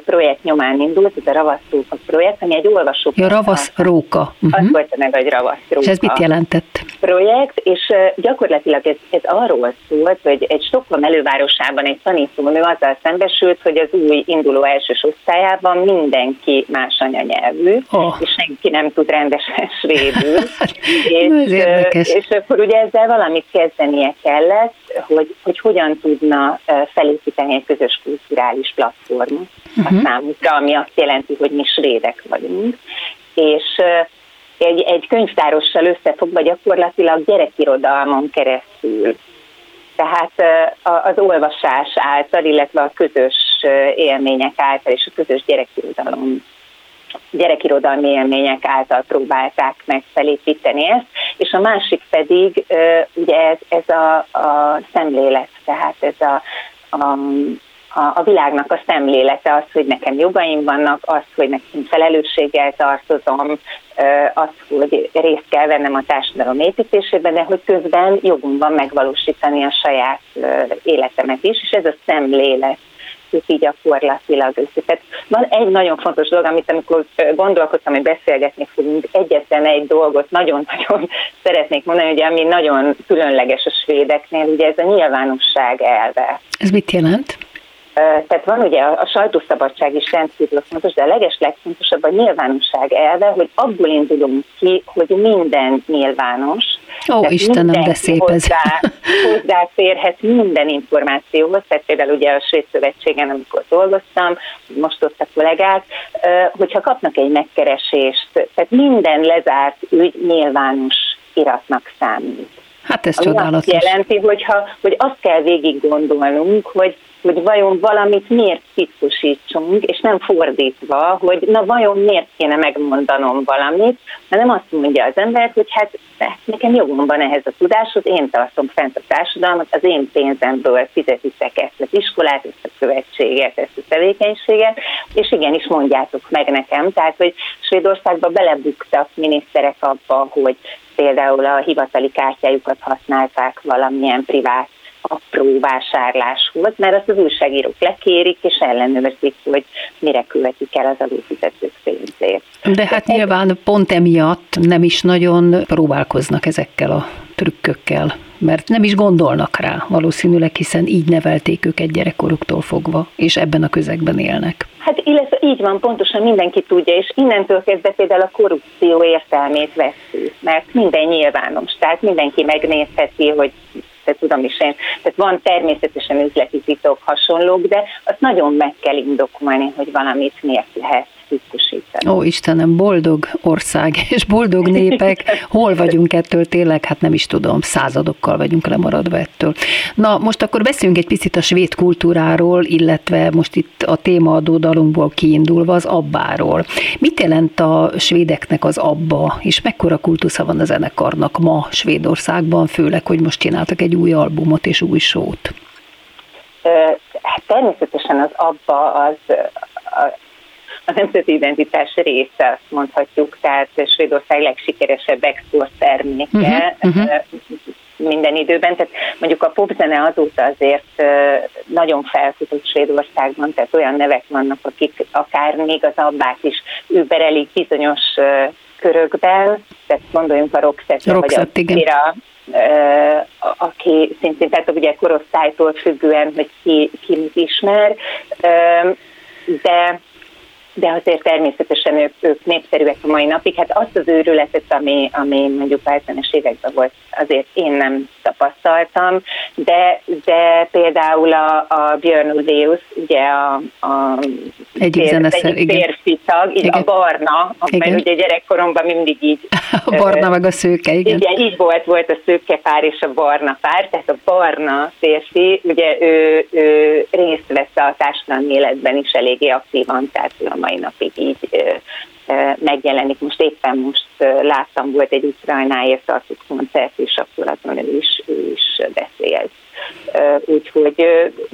projekt 0.05 0.43
nyomán 0.43 0.79
indult, 0.79 1.13
ez 1.17 1.27
a 1.27 1.31
Ravaszróka 1.31 1.97
projekt, 2.05 2.41
ami 2.41 2.55
egy 2.55 2.67
olvasó. 2.67 3.11
Ja, 3.15 3.27
Ravaszróka. 3.27 4.33
Uh-huh. 4.41 4.61
Az 4.61 4.71
volt 4.71 4.97
meg, 4.97 5.15
hogy 5.15 5.29
Ravaszróka. 5.29 5.81
És 5.81 5.87
ez 5.87 5.97
mit 5.97 6.19
jelentett? 6.19 6.79
Projekt, 6.99 7.59
és 7.63 7.93
gyakorlatilag 8.15 8.87
ez, 8.87 8.95
ez 9.09 9.21
arról 9.23 9.73
szólt, 9.89 10.19
hogy 10.23 10.45
egy 10.49 10.63
Stockholm 10.63 11.03
elővárosában 11.03 11.85
egy 11.85 11.99
tanítónő 12.03 12.61
azzal 12.61 12.97
szembesült, 13.03 13.59
hogy 13.63 13.77
az 13.77 13.99
új 13.99 14.23
induló 14.25 14.63
elsős 14.63 15.03
osztályában 15.03 15.77
mindenki 15.77 16.65
más 16.67 16.97
anyanyelvű, 16.99 17.77
oh. 17.91 18.15
és 18.19 18.29
senki 18.37 18.69
nem 18.69 18.93
tud 18.93 19.09
rendesen 19.09 19.69
svédül. 19.81 20.37
és, 21.89 22.13
és 22.13 22.27
akkor 22.29 22.59
ugye 22.59 22.77
ezzel 22.77 23.07
valamit 23.07 23.45
kezdenie 23.51 24.13
kellett, 24.21 24.73
hogy, 25.07 25.35
hogy 25.43 25.59
hogyan 25.59 25.99
tudna 26.01 26.59
felépíteni 26.93 27.53
egy 27.53 27.65
közös 27.65 27.99
kulturális 28.03 28.71
platformot 28.75 29.49
uh-huh. 29.77 29.97
a 29.97 30.01
számunkra, 30.03 30.55
ami 30.55 30.73
azt 30.73 30.91
jelenti, 30.95 31.35
hogy 31.39 31.51
mi 31.51 31.63
svédek 31.63 32.23
vagyunk. 32.29 32.77
És 33.33 33.81
egy, 34.57 34.81
egy 34.81 35.07
könyvtárossal 35.07 35.85
összefogva 35.85 36.41
gyakorlatilag 36.41 37.25
gyerekirodalmon 37.25 38.29
keresztül. 38.29 39.15
Tehát 39.95 40.31
az 40.83 41.17
olvasás 41.17 41.89
által, 41.95 42.45
illetve 42.45 42.81
a 42.81 42.91
közös 42.93 43.35
élmények 43.95 44.53
által 44.55 44.93
és 44.93 45.07
a 45.09 45.15
közös 45.15 45.43
gyerekirodalom 45.45 46.43
gyerekirodalmi 47.31 48.07
élmények 48.07 48.65
által 48.65 49.03
próbálták 49.07 49.75
meg 49.85 50.03
felépíteni 50.13 50.89
ezt, 50.89 51.05
és 51.37 51.51
a 51.51 51.59
másik 51.59 52.01
pedig 52.09 52.65
ugye 53.13 53.35
ez, 53.35 53.57
ez 53.69 53.95
a, 53.95 54.17
a 54.39 54.79
szemlélet, 54.93 55.49
tehát 55.65 55.95
ez 55.99 56.15
a, 56.19 56.41
a 56.89 57.17
a, 58.15 58.23
világnak 58.23 58.71
a 58.71 58.81
szemlélete 58.85 59.53
az, 59.53 59.63
hogy 59.73 59.85
nekem 59.85 60.13
jogaim 60.13 60.63
vannak, 60.63 60.99
az, 61.01 61.23
hogy 61.35 61.49
nekem 61.49 61.83
felelősséggel 61.89 62.73
tartozom, 62.77 63.59
az, 64.33 64.49
hogy 64.69 65.09
részt 65.13 65.45
kell 65.49 65.67
vennem 65.67 65.95
a 65.95 66.03
társadalom 66.07 66.59
építésében, 66.59 67.33
de 67.33 67.43
hogy 67.43 67.61
közben 67.65 68.19
jogunk 68.21 68.59
van 68.61 68.71
megvalósítani 68.71 69.63
a 69.63 69.71
saját 69.83 70.21
életemet 70.83 71.43
is, 71.43 71.61
és 71.61 71.69
ez 71.69 71.85
a 71.85 71.95
szemlélet 72.05 72.77
így 73.31 73.59
gyakorlatilag 73.59 74.53
össze. 74.55 74.81
Tehát 74.85 75.01
van 75.27 75.43
egy 75.49 75.67
nagyon 75.67 75.97
fontos 75.97 76.29
dolog, 76.29 76.45
amit 76.45 76.71
amikor 76.71 77.05
gondolkodtam, 77.35 77.93
hogy 77.93 78.03
beszélgetni 78.03 78.67
fogunk, 78.73 79.07
egyetlen 79.11 79.65
egy 79.65 79.87
dolgot 79.87 80.31
nagyon-nagyon 80.31 81.09
szeretnék 81.43 81.85
mondani, 81.85 82.07
hogy 82.07 82.21
ami 82.21 82.43
nagyon 82.43 82.95
különleges 83.07 83.65
a 83.65 83.73
svédeknél, 83.83 84.45
ugye 84.45 84.67
ez 84.67 84.77
a 84.77 84.93
nyilvánosság 84.95 85.81
elve. 85.81 86.39
Ez 86.59 86.69
mit 86.69 86.91
jelent? 86.91 87.37
Tehát 88.27 88.45
van 88.45 88.59
ugye 88.59 88.81
a 88.81 89.05
sajtószabadság 89.05 89.95
is 89.95 90.11
rendkívül 90.11 90.61
fontos, 90.61 90.93
de 90.93 91.03
a 91.03 91.07
leges 91.07 91.37
legfontosabb 91.39 92.03
a 92.03 92.09
nyilvánosság 92.09 92.93
elve, 92.93 93.25
hogy 93.25 93.49
abból 93.55 93.89
indulunk 93.89 94.45
ki, 94.59 94.83
hogy 94.85 95.09
minden 95.09 95.83
nyilvános. 95.87 96.65
Ó, 97.13 97.25
Istenem, 97.29 97.83
de 97.83 97.93
szép 97.93 98.21
ez. 98.21 98.29
Hozzá, 98.29 98.81
hozzáférhet 99.31 100.21
minden 100.21 100.69
információhoz, 100.69 101.61
tehát 101.67 101.83
például 101.85 102.15
ugye 102.15 102.31
a 102.31 102.39
Svéd 102.39 102.65
Szövetségen, 102.71 103.29
amikor 103.29 103.63
dolgoztam, 103.69 104.37
most 104.67 105.03
ott 105.03 105.19
a 105.19 105.25
kollégák, 105.33 105.83
hogyha 106.51 106.81
kapnak 106.81 107.17
egy 107.17 107.29
megkeresést, 107.29 108.27
tehát 108.33 108.69
minden 108.69 109.21
lezárt 109.21 109.77
ügy 109.89 110.13
nyilvános 110.27 110.95
iratnak 111.33 111.91
számít. 111.99 112.49
Hát 112.83 113.05
ez 113.05 113.19
csodálatos. 113.21 113.73
Azt 113.73 113.83
jelenti, 113.83 114.17
hogyha, 114.17 114.67
hogy 114.81 114.95
azt 114.97 115.17
kell 115.19 115.41
végig 115.41 115.89
gondolnunk, 115.89 116.65
hogy 116.65 116.95
hogy 117.21 117.43
vajon 117.43 117.79
valamit 117.79 118.29
miért 118.29 118.61
titkosítsunk, 118.75 119.83
és 119.83 119.99
nem 119.99 120.19
fordítva, 120.19 121.17
hogy 121.21 121.39
na 121.39 121.65
vajon 121.65 121.97
miért 121.97 122.27
kéne 122.37 122.55
megmondanom 122.55 123.43
valamit, 123.43 123.99
hanem 124.29 124.49
azt 124.49 124.71
mondja 124.71 125.05
az 125.05 125.17
ember, 125.17 125.51
hogy 125.53 125.67
hát 125.69 125.97
nekem 126.43 126.73
jogom 126.73 127.05
van 127.05 127.21
ehhez 127.21 127.45
a 127.45 127.51
tudáshoz, 127.57 128.05
én 128.05 128.29
tartom 128.29 128.67
fent 128.67 128.97
a 128.97 129.01
társadalmat, 129.07 129.67
az 129.69 129.83
én 129.83 130.09
pénzemből 130.11 130.87
fizetitek 130.91 131.57
ezt 131.57 131.81
az 131.81 131.87
iskolát, 131.89 132.45
ezt 132.45 132.63
a 132.63 132.69
követséget, 132.79 133.57
ezt 133.57 133.77
a 133.77 133.81
tevékenységet, 133.87 134.79
és 135.13 135.31
igenis 135.31 135.67
mondjátok 135.67 136.29
meg 136.29 136.49
nekem. 136.49 136.91
Tehát, 136.91 137.15
hogy 137.17 137.33
Svédországban 137.59 138.33
belebuktak 138.33 139.09
miniszterek 139.13 139.75
abba, 139.79 140.27
hogy 140.29 140.57
például 140.95 141.45
a 141.45 141.57
hivatali 141.57 142.11
kártyájukat 142.11 142.77
használták 142.79 143.61
valamilyen 143.63 144.23
privát 144.25 144.69
apró 145.07 145.59
vásárláshoz, 145.59 146.73
mert 146.75 146.95
azt 146.95 147.09
az 147.09 147.17
újságírók 147.17 147.75
lekérik 147.79 148.37
és 148.41 148.57
ellenőrzik, 148.59 149.33
hogy 149.43 149.65
mire 149.99 150.25
követik 150.27 150.77
el 150.77 150.85
az 150.85 150.95
adófizetők 151.07 151.73
pénzét. 151.83 152.43
De 152.63 152.85
hát 152.85 153.05
De 153.05 153.13
nyilván 153.13 153.49
ez... 153.49 153.55
pont 153.63 153.91
emiatt 153.91 154.57
nem 154.61 154.83
is 154.83 155.01
nagyon 155.01 155.63
próbálkoznak 155.65 156.45
ezekkel 156.45 156.91
a 156.91 157.07
trükkökkel, 157.35 158.15
mert 158.37 158.67
nem 158.67 158.83
is 158.83 158.95
gondolnak 158.95 159.59
rá 159.59 159.85
valószínűleg, 159.89 160.55
hiszen 160.55 160.87
így 160.87 161.09
nevelték 161.09 161.65
őket 161.65 161.91
gyerekkoruktól 161.91 162.61
fogva, 162.61 163.07
és 163.15 163.37
ebben 163.37 163.63
a 163.63 163.69
közegben 163.69 164.19
élnek. 164.19 164.65
Hát 164.77 165.01
illetve 165.03 165.37
így 165.41 165.61
van, 165.61 165.79
pontosan 165.79 166.21
mindenki 166.21 166.61
tudja, 166.67 166.95
és 166.95 167.11
innentől 167.15 167.63
kezdve 167.63 167.89
például 167.89 168.21
a 168.21 168.29
korrupció 168.31 169.03
értelmét 169.03 169.73
vesztő, 169.73 170.31
mert 170.39 170.73
minden 170.73 171.07
nyilvános, 171.07 171.71
tehát 171.79 172.01
mindenki 172.01 172.43
megnézheti, 172.43 173.29
hogy 173.29 173.51
te 174.07 174.13
tudom 174.13 174.43
is 174.43 174.59
én, 174.59 174.75
tehát 175.01 175.17
van 175.17 175.41
természetesen 175.43 176.19
üzleti 176.19 176.59
titok 176.59 176.99
hasonlók, 177.05 177.67
de 177.67 177.83
azt 178.03 178.19
nagyon 178.19 178.53
meg 178.53 178.73
kell 178.79 178.95
indokolni, 178.95 179.73
hogy 179.75 179.91
valamit 179.91 180.43
miért 180.43 180.75
lehet 180.75 181.07
tisztusítani. 181.27 182.09
Ó 182.09 182.23
Istenem, 182.23 182.75
boldog 182.75 183.27
ország 183.41 183.95
és 184.15 184.25
boldog 184.25 184.67
népek, 184.67 185.45
hol 185.49 185.75
vagyunk 185.75 186.13
ettől 186.13 186.45
tényleg, 186.45 186.85
hát 186.85 187.01
nem 187.01 187.13
is 187.13 187.25
tudom, 187.25 187.61
századokkal 187.61 188.37
vagyunk 188.37 188.67
lemaradva 188.67 189.17
ettől. 189.17 189.53
Na, 189.95 190.17
most 190.17 190.41
akkor 190.41 190.61
beszéljünk 190.61 190.99
egy 190.99 191.07
picit 191.07 191.35
a 191.35 191.41
svéd 191.41 191.75
kultúráról, 191.75 192.63
illetve 192.63 193.29
most 193.31 193.55
itt 193.55 193.83
a 193.83 193.95
témaadó 193.95 194.57
dalunkból 194.57 195.09
kiindulva 195.09 195.73
az 195.73 195.85
abbáról. 195.85 196.65
Mit 196.99 197.19
jelent 197.19 197.59
a 197.59 197.91
svédeknek 197.97 198.63
az 198.63 198.77
abba, 198.77 199.37
és 199.41 199.61
mekkora 199.61 199.97
kultusza 199.97 200.45
van 200.45 200.59
a 200.59 200.65
zenekarnak 200.65 201.37
ma 201.37 201.67
Svédországban, 201.71 202.67
főleg, 202.67 203.07
hogy 203.07 203.21
most 203.21 203.39
csináltak 203.39 203.81
egy 203.81 203.95
új 203.95 204.13
albumot 204.13 204.65
és 204.65 204.81
új 204.81 204.99
sót? 204.99 205.53
Hát 207.21 207.43
természetesen 207.47 208.19
az 208.19 208.29
abba 208.35 208.91
az 208.91 209.35
a 210.87 210.93
nemzeti 210.95 211.33
identitás 211.33 211.95
része, 211.95 212.47
azt 212.53 212.71
mondhatjuk, 212.71 213.37
tehát 213.41 213.69
Svédország 213.95 214.41
legsikeresebb 214.41 215.23
export 215.23 215.71
terméke 215.79 216.75
uh-huh, 216.81 217.03
uh-huh. 217.03 217.21
minden 217.95 218.35
időben. 218.35 218.75
Tehát 218.75 218.91
mondjuk 219.19 219.43
a 219.43 219.49
popzene 219.49 220.01
azóta 220.01 220.43
azért 220.43 221.03
nagyon 221.65 222.03
felfutott 222.03 222.67
Svédországban, 222.67 223.53
tehát 223.53 223.73
olyan 223.73 223.95
nevek 223.95 224.23
vannak, 224.27 224.59
akik 224.61 225.05
akár 225.11 225.55
még 225.55 225.85
az 225.85 225.93
abbát 225.95 226.37
is 226.41 226.63
überelik 226.87 227.49
bizonyos 227.53 228.01
körökben, 228.79 229.65
tehát 229.87 230.03
gondoljunk 230.11 230.55
a 230.55 230.59
Roxette, 230.59 231.13
vagy 231.13 231.33
a 231.33 231.47
Kira, 231.53 232.15
aki 233.57 234.17
szintén, 234.21 234.49
tehát 234.49 234.71
ugye 234.71 234.95
korosztálytól 234.95 235.73
függően, 235.73 236.31
hogy 236.35 236.49
ki, 236.63 236.91
ki 237.05 237.15
mit 237.15 237.35
ismer, 237.35 237.95
de 239.61 239.99
de 240.79 240.89
azért 241.01 241.23
természetesen 241.23 241.97
ők, 241.97 242.13
ők 242.19 242.45
népszerűek 242.45 242.97
a 243.01 243.07
mai 243.07 243.25
napig. 243.25 243.55
Hát 243.55 243.77
azt 243.77 243.95
az 243.97 244.07
őrületet, 244.07 244.63
ami, 244.69 245.09
ami 245.13 245.47
mondjuk 245.57 245.81
a 245.83 245.89
70-es 245.89 246.31
években 246.31 246.71
volt, 246.75 246.91
azért 247.19 247.47
én 247.53 247.71
nem 247.71 248.09
tapasztaltam, 248.21 249.21
de, 249.55 250.01
de 250.25 250.67
például 250.71 251.33
a, 251.33 251.65
a 251.69 251.97
Björn 251.99 252.29
Ulvaeus, 252.29 252.79
ugye 252.95 253.19
a, 253.19 253.53
a 253.87 254.19
egyik 254.79 255.07
zeneszer, 255.07 255.51
egyik 255.51 255.71
férfi 255.71 256.19
tag, 256.25 256.55
igen. 256.55 256.73
a 256.73 256.83
barna, 256.83 257.55
igen. 257.65 257.89
mert 257.89 258.01
ugye 258.01 258.13
gyerekkoromban 258.13 258.85
mindig 258.85 259.17
így... 259.19 259.39
A 259.85 259.95
barna 259.95 260.29
meg 260.29 260.45
a 260.45 260.51
szőke, 260.51 260.93
igen. 260.93 261.17
Igen, 261.17 261.39
így 261.39 261.57
volt, 261.57 261.85
volt 261.85 262.11
a 262.11 262.17
szőke 262.25 262.55
pár 262.55 262.83
és 262.83 263.01
a 263.01 263.13
barna 263.13 263.57
pár, 263.61 263.87
tehát 263.91 264.09
a 264.09 264.15
barna 264.25 264.91
férfi, 264.99 265.61
ugye 265.63 265.97
ő, 266.01 266.45
ő 266.51 267.05
részt 267.11 267.47
vesz 267.47 267.66
társadalmi 268.27 268.53
életben 268.53 268.97
is 268.97 269.11
eléggé 269.11 269.49
aktívan, 269.49 270.09
tehát 270.11 270.31
a 270.49 270.55
mai 270.55 270.75
napig 270.75 271.11
így 271.15 271.37
megjelenik. 272.59 273.19
Most 273.19 273.41
éppen 273.41 273.77
most 273.77 274.05
láttam, 274.41 274.91
volt 274.91 275.11
egy 275.11 275.23
Ukrajnáért 275.23 276.05
tartott 276.05 276.41
koncert, 276.47 276.91
és 276.95 277.17
akkor 277.17 277.57
azon 277.61 277.77
ő 277.77 277.97
is, 277.97 278.21
ő 278.25 278.51
is 278.51 278.81
beszélt. 278.93 279.51
Úgyhogy 280.45 281.05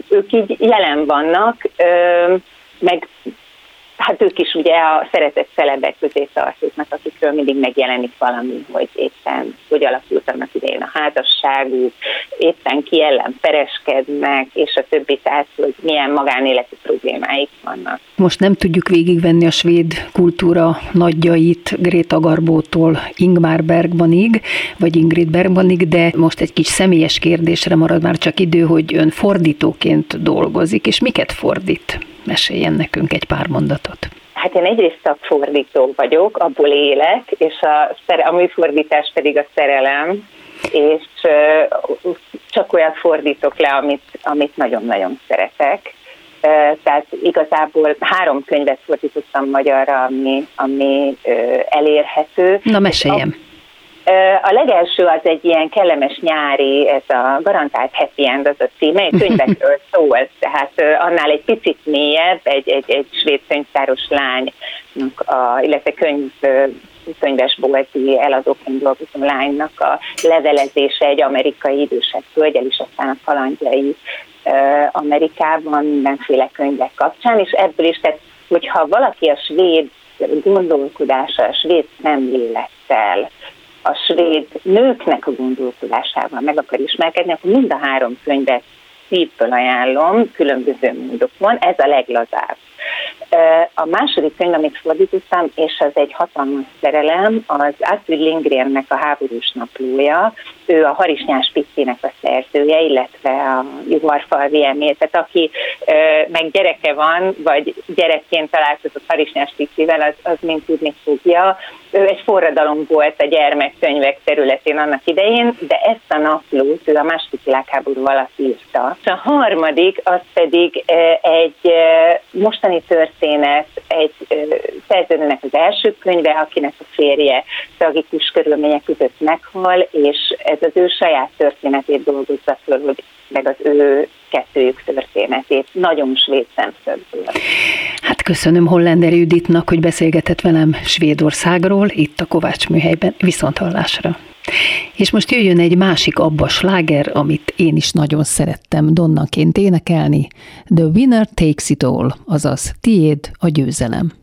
ők 0.09 0.31
így 0.31 0.55
jelen 0.59 1.05
vannak, 1.05 1.61
meg 2.79 3.07
hát 4.03 4.21
ők 4.21 4.39
is 4.39 4.53
ugye 4.53 4.75
a 4.75 5.07
szeretett 5.11 5.49
celebek 5.55 5.95
közé 5.99 6.27
tartoznak, 6.33 6.87
akikről 6.89 7.31
mindig 7.31 7.59
megjelenik 7.59 8.11
valami, 8.17 8.65
hogy 8.71 8.89
éppen 8.95 9.55
hogy 9.69 9.85
alakult 9.85 10.31
annak 10.31 10.49
idején 10.53 10.81
a 10.81 10.89
házasságuk, 10.93 11.93
éppen 12.37 12.83
ki 12.83 13.03
ellen 13.03 13.37
pereskednek, 13.41 14.47
és 14.53 14.75
a 14.75 14.83
többi, 14.89 15.19
tehát 15.23 15.47
hogy 15.55 15.73
milyen 15.81 16.11
magánéleti 16.11 16.75
problémáik 16.83 17.49
vannak. 17.63 17.99
Most 18.15 18.39
nem 18.39 18.53
tudjuk 18.53 18.87
végigvenni 18.87 19.45
a 19.45 19.51
svéd 19.51 19.93
kultúra 20.13 20.77
nagyjait 20.91 21.81
Gréta 21.81 22.19
Garbótól 22.19 22.97
Ingmar 23.15 23.63
Bergmanig, 23.63 24.41
vagy 24.79 24.95
Ingrid 24.95 25.29
Bergmanig, 25.29 25.87
de 25.87 26.11
most 26.15 26.41
egy 26.41 26.53
kis 26.53 26.67
személyes 26.67 27.19
kérdésre 27.19 27.75
marad 27.75 28.01
már 28.01 28.17
csak 28.17 28.39
idő, 28.39 28.61
hogy 28.61 28.95
ön 28.95 29.09
fordítóként 29.09 30.23
dolgozik, 30.23 30.87
és 30.87 30.99
miket 30.99 31.31
fordít? 31.31 32.11
Meséljen 32.25 32.73
nekünk 32.73 33.13
egy 33.13 33.25
pár 33.25 33.47
mondatot. 33.47 33.97
Hát 34.33 34.55
én 34.55 34.65
egyrészt 34.65 34.99
szakfordító 35.03 35.93
vagyok, 35.95 36.37
abból 36.37 36.67
élek, 36.67 37.31
és 37.37 37.53
a, 37.61 37.95
a 38.27 38.31
műfordítás 38.31 39.11
pedig 39.13 39.37
a 39.37 39.45
szerelem, 39.55 40.27
és 40.71 41.03
csak 42.49 42.73
olyan 42.73 42.93
fordítok 42.93 43.57
le, 43.57 43.69
amit, 43.69 44.19
amit 44.23 44.57
nagyon-nagyon 44.57 45.19
szeretek. 45.27 45.93
Tehát 46.83 47.05
igazából 47.23 47.95
három 47.99 48.43
könyvet 48.45 48.79
fordítottam 48.85 49.49
magyarra, 49.49 50.03
ami, 50.03 50.47
ami 50.55 51.17
elérhető. 51.69 52.59
Na 52.63 52.79
meséljem. 52.79 53.35
A 53.37 53.52
legelső 54.51 55.05
az 55.05 55.19
egy 55.23 55.45
ilyen 55.45 55.69
kellemes 55.69 56.19
nyári, 56.21 56.89
ez 56.89 57.15
a 57.15 57.39
garantált 57.41 57.93
happy 57.93 58.27
end 58.27 58.47
az 58.47 58.55
a 58.59 58.69
címe, 58.77 59.01
egy 59.01 59.19
könyvekről 59.19 59.79
szól, 59.91 60.27
tehát 60.39 60.71
annál 60.99 61.29
egy 61.29 61.43
picit 61.43 61.79
mélyebb, 61.83 62.39
egy, 62.43 62.69
egy, 62.69 62.91
egy 62.91 63.07
svéd 63.11 63.39
könyvtáros 63.47 64.07
lánynak, 64.09 65.23
a, 65.25 65.59
illetve 65.61 65.91
könyv 65.91 66.31
könyvesbolti 67.19 68.19
eladóként 68.19 68.81
dolgozó 68.81 69.25
lánynak 69.25 69.79
a 69.79 69.99
levelezése 70.23 71.05
egy 71.05 71.21
amerikai 71.21 71.81
idősebb 71.81 72.23
hölgyel, 72.33 72.65
és 72.65 72.81
aztán 72.87 73.09
a 73.09 73.25
kalandjai 73.25 73.95
Amerikában 74.91 75.85
mindenféle 75.85 76.49
könyvek 76.53 76.91
kapcsán, 76.95 77.39
és 77.39 77.51
ebből 77.51 77.85
is, 77.85 77.99
tehát 77.99 78.19
hogyha 78.47 78.87
valaki 78.87 79.27
a 79.27 79.35
svéd 79.35 79.89
gondolkodása, 80.43 81.43
a 81.43 81.53
svéd 81.53 81.85
szemlélettel, 82.01 83.29
a 83.83 83.93
svéd 83.93 84.47
nőknek 84.61 85.27
a 85.27 85.35
gondolkodásával 85.35 86.39
meg 86.39 86.57
akar 86.57 86.79
ismerkedni, 86.79 87.31
akkor 87.31 87.51
mind 87.51 87.71
a 87.71 87.77
három 87.81 88.19
könyvet 88.23 88.63
szívből 89.07 89.51
ajánlom, 89.51 90.31
különböző 90.31 90.93
módokon, 91.07 91.57
ez 91.57 91.75
a 91.77 91.87
leglazább. 91.87 92.57
A 93.73 93.85
második 93.85 94.37
könyv, 94.37 94.53
amit 94.53 94.77
fordítottam, 94.77 95.51
és 95.55 95.73
az 95.79 95.91
egy 95.93 96.13
hatalmas 96.13 96.65
szerelem, 96.81 97.43
az 97.47 97.73
Astrid 97.79 98.19
Lindgrennek 98.19 98.85
a 98.87 98.95
háborús 98.95 99.51
naplója. 99.53 100.33
Ő 100.65 100.83
a 100.83 100.93
Harisnyás 100.93 101.49
Picének 101.53 101.97
a 102.01 102.11
szerzője, 102.21 102.81
illetve 102.81 103.29
a 103.29 103.65
Juharfalvi 103.89 104.65
Emil. 104.65 104.95
Tehát 104.95 105.15
aki 105.15 105.51
meg 106.27 106.51
gyereke 106.51 106.93
van, 106.93 107.35
vagy 107.37 107.73
gyerekként 107.95 108.51
találkozott 108.51 109.03
Harisnyás 109.07 109.53
Picivel, 109.55 110.01
az, 110.01 110.31
az 110.31 110.37
mind 110.41 110.61
tudni 110.65 110.93
fogja. 111.03 111.57
Ő 111.91 112.07
egy 112.07 112.21
forradalom 112.23 112.85
volt 112.89 113.21
a 113.21 113.25
gyermekkönyvek 113.25 114.19
területén 114.23 114.77
annak 114.77 115.01
idején, 115.05 115.57
de 115.67 115.75
ezt 115.75 116.13
a 116.13 116.17
naplót 116.17 116.87
ő 116.87 116.95
a 116.95 117.03
második 117.03 117.43
világháború 117.43 118.07
alatt 118.07 118.31
írta. 118.35 118.97
A 119.05 119.19
harmadik, 119.23 120.01
az 120.03 120.19
pedig 120.33 120.83
egy 121.21 121.73
mostani 122.31 122.81
történet 122.87 123.67
egy 123.87 124.13
szerzőnőnek 124.87 125.39
az 125.41 125.53
első 125.53 125.95
könyve, 125.99 126.31
akinek 126.31 126.73
a 126.79 126.83
férje 126.91 127.43
tragikus 127.77 128.31
körülmények 128.33 128.83
között 128.83 129.19
meghal, 129.19 129.87
és 129.91 130.35
ez 130.61 130.69
az 130.69 130.81
ő 130.81 130.87
saját 130.87 131.29
történetét 131.37 132.03
dolgozza 132.03 132.57
föl, 132.63 132.95
meg 133.27 133.47
az 133.47 133.55
ő 133.63 134.07
kettőjük 134.29 134.81
történetét, 134.85 135.67
nagyon 135.71 136.15
svéd 136.15 136.45
szemszögből. 136.55 137.25
Hát 138.01 138.21
köszönöm 138.21 138.67
Hollander 138.67 139.13
Juditnak, 139.13 139.69
hogy 139.69 139.79
beszélgetett 139.79 140.41
velem 140.41 140.73
Svédországról, 140.85 141.87
itt 141.89 142.19
a 142.19 142.25
Kovács 142.25 142.69
műhelyben, 142.69 143.15
viszont 143.19 143.57
hallásra. 143.57 144.17
És 144.95 145.11
most 145.11 145.31
jöjjön 145.31 145.59
egy 145.59 145.77
másik 145.77 146.19
abba 146.19 146.47
sláger, 146.47 147.11
amit 147.13 147.53
én 147.55 147.75
is 147.75 147.91
nagyon 147.91 148.23
szerettem 148.23 148.93
donnaként 148.93 149.57
énekelni. 149.57 150.27
The 150.75 150.85
Winner 150.85 151.27
Takes 151.33 151.69
It 151.69 151.83
All, 151.83 152.09
azaz 152.25 152.73
tiéd 152.81 153.19
a 153.39 153.47
győzelem. 153.47 154.22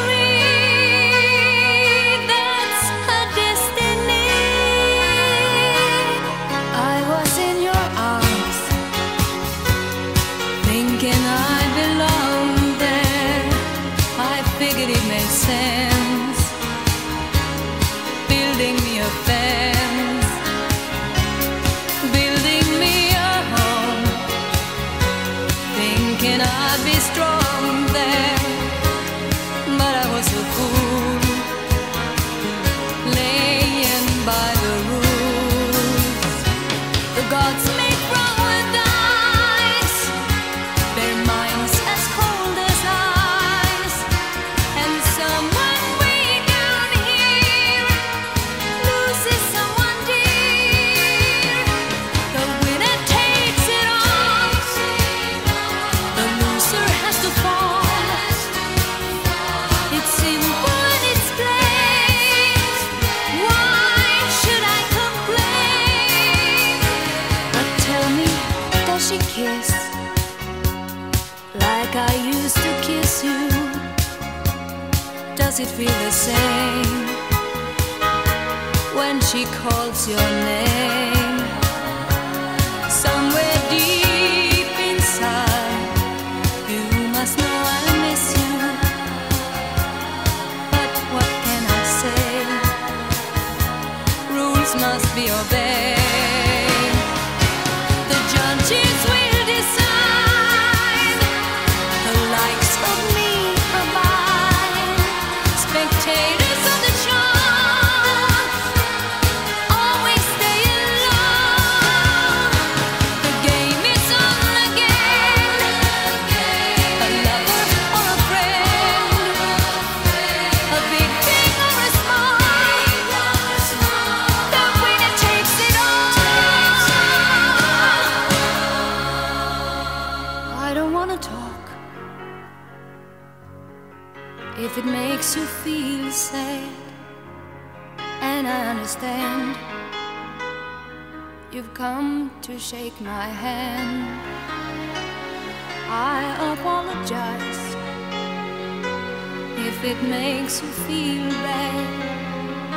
Feel 150.87 151.29
bad, 151.45 152.75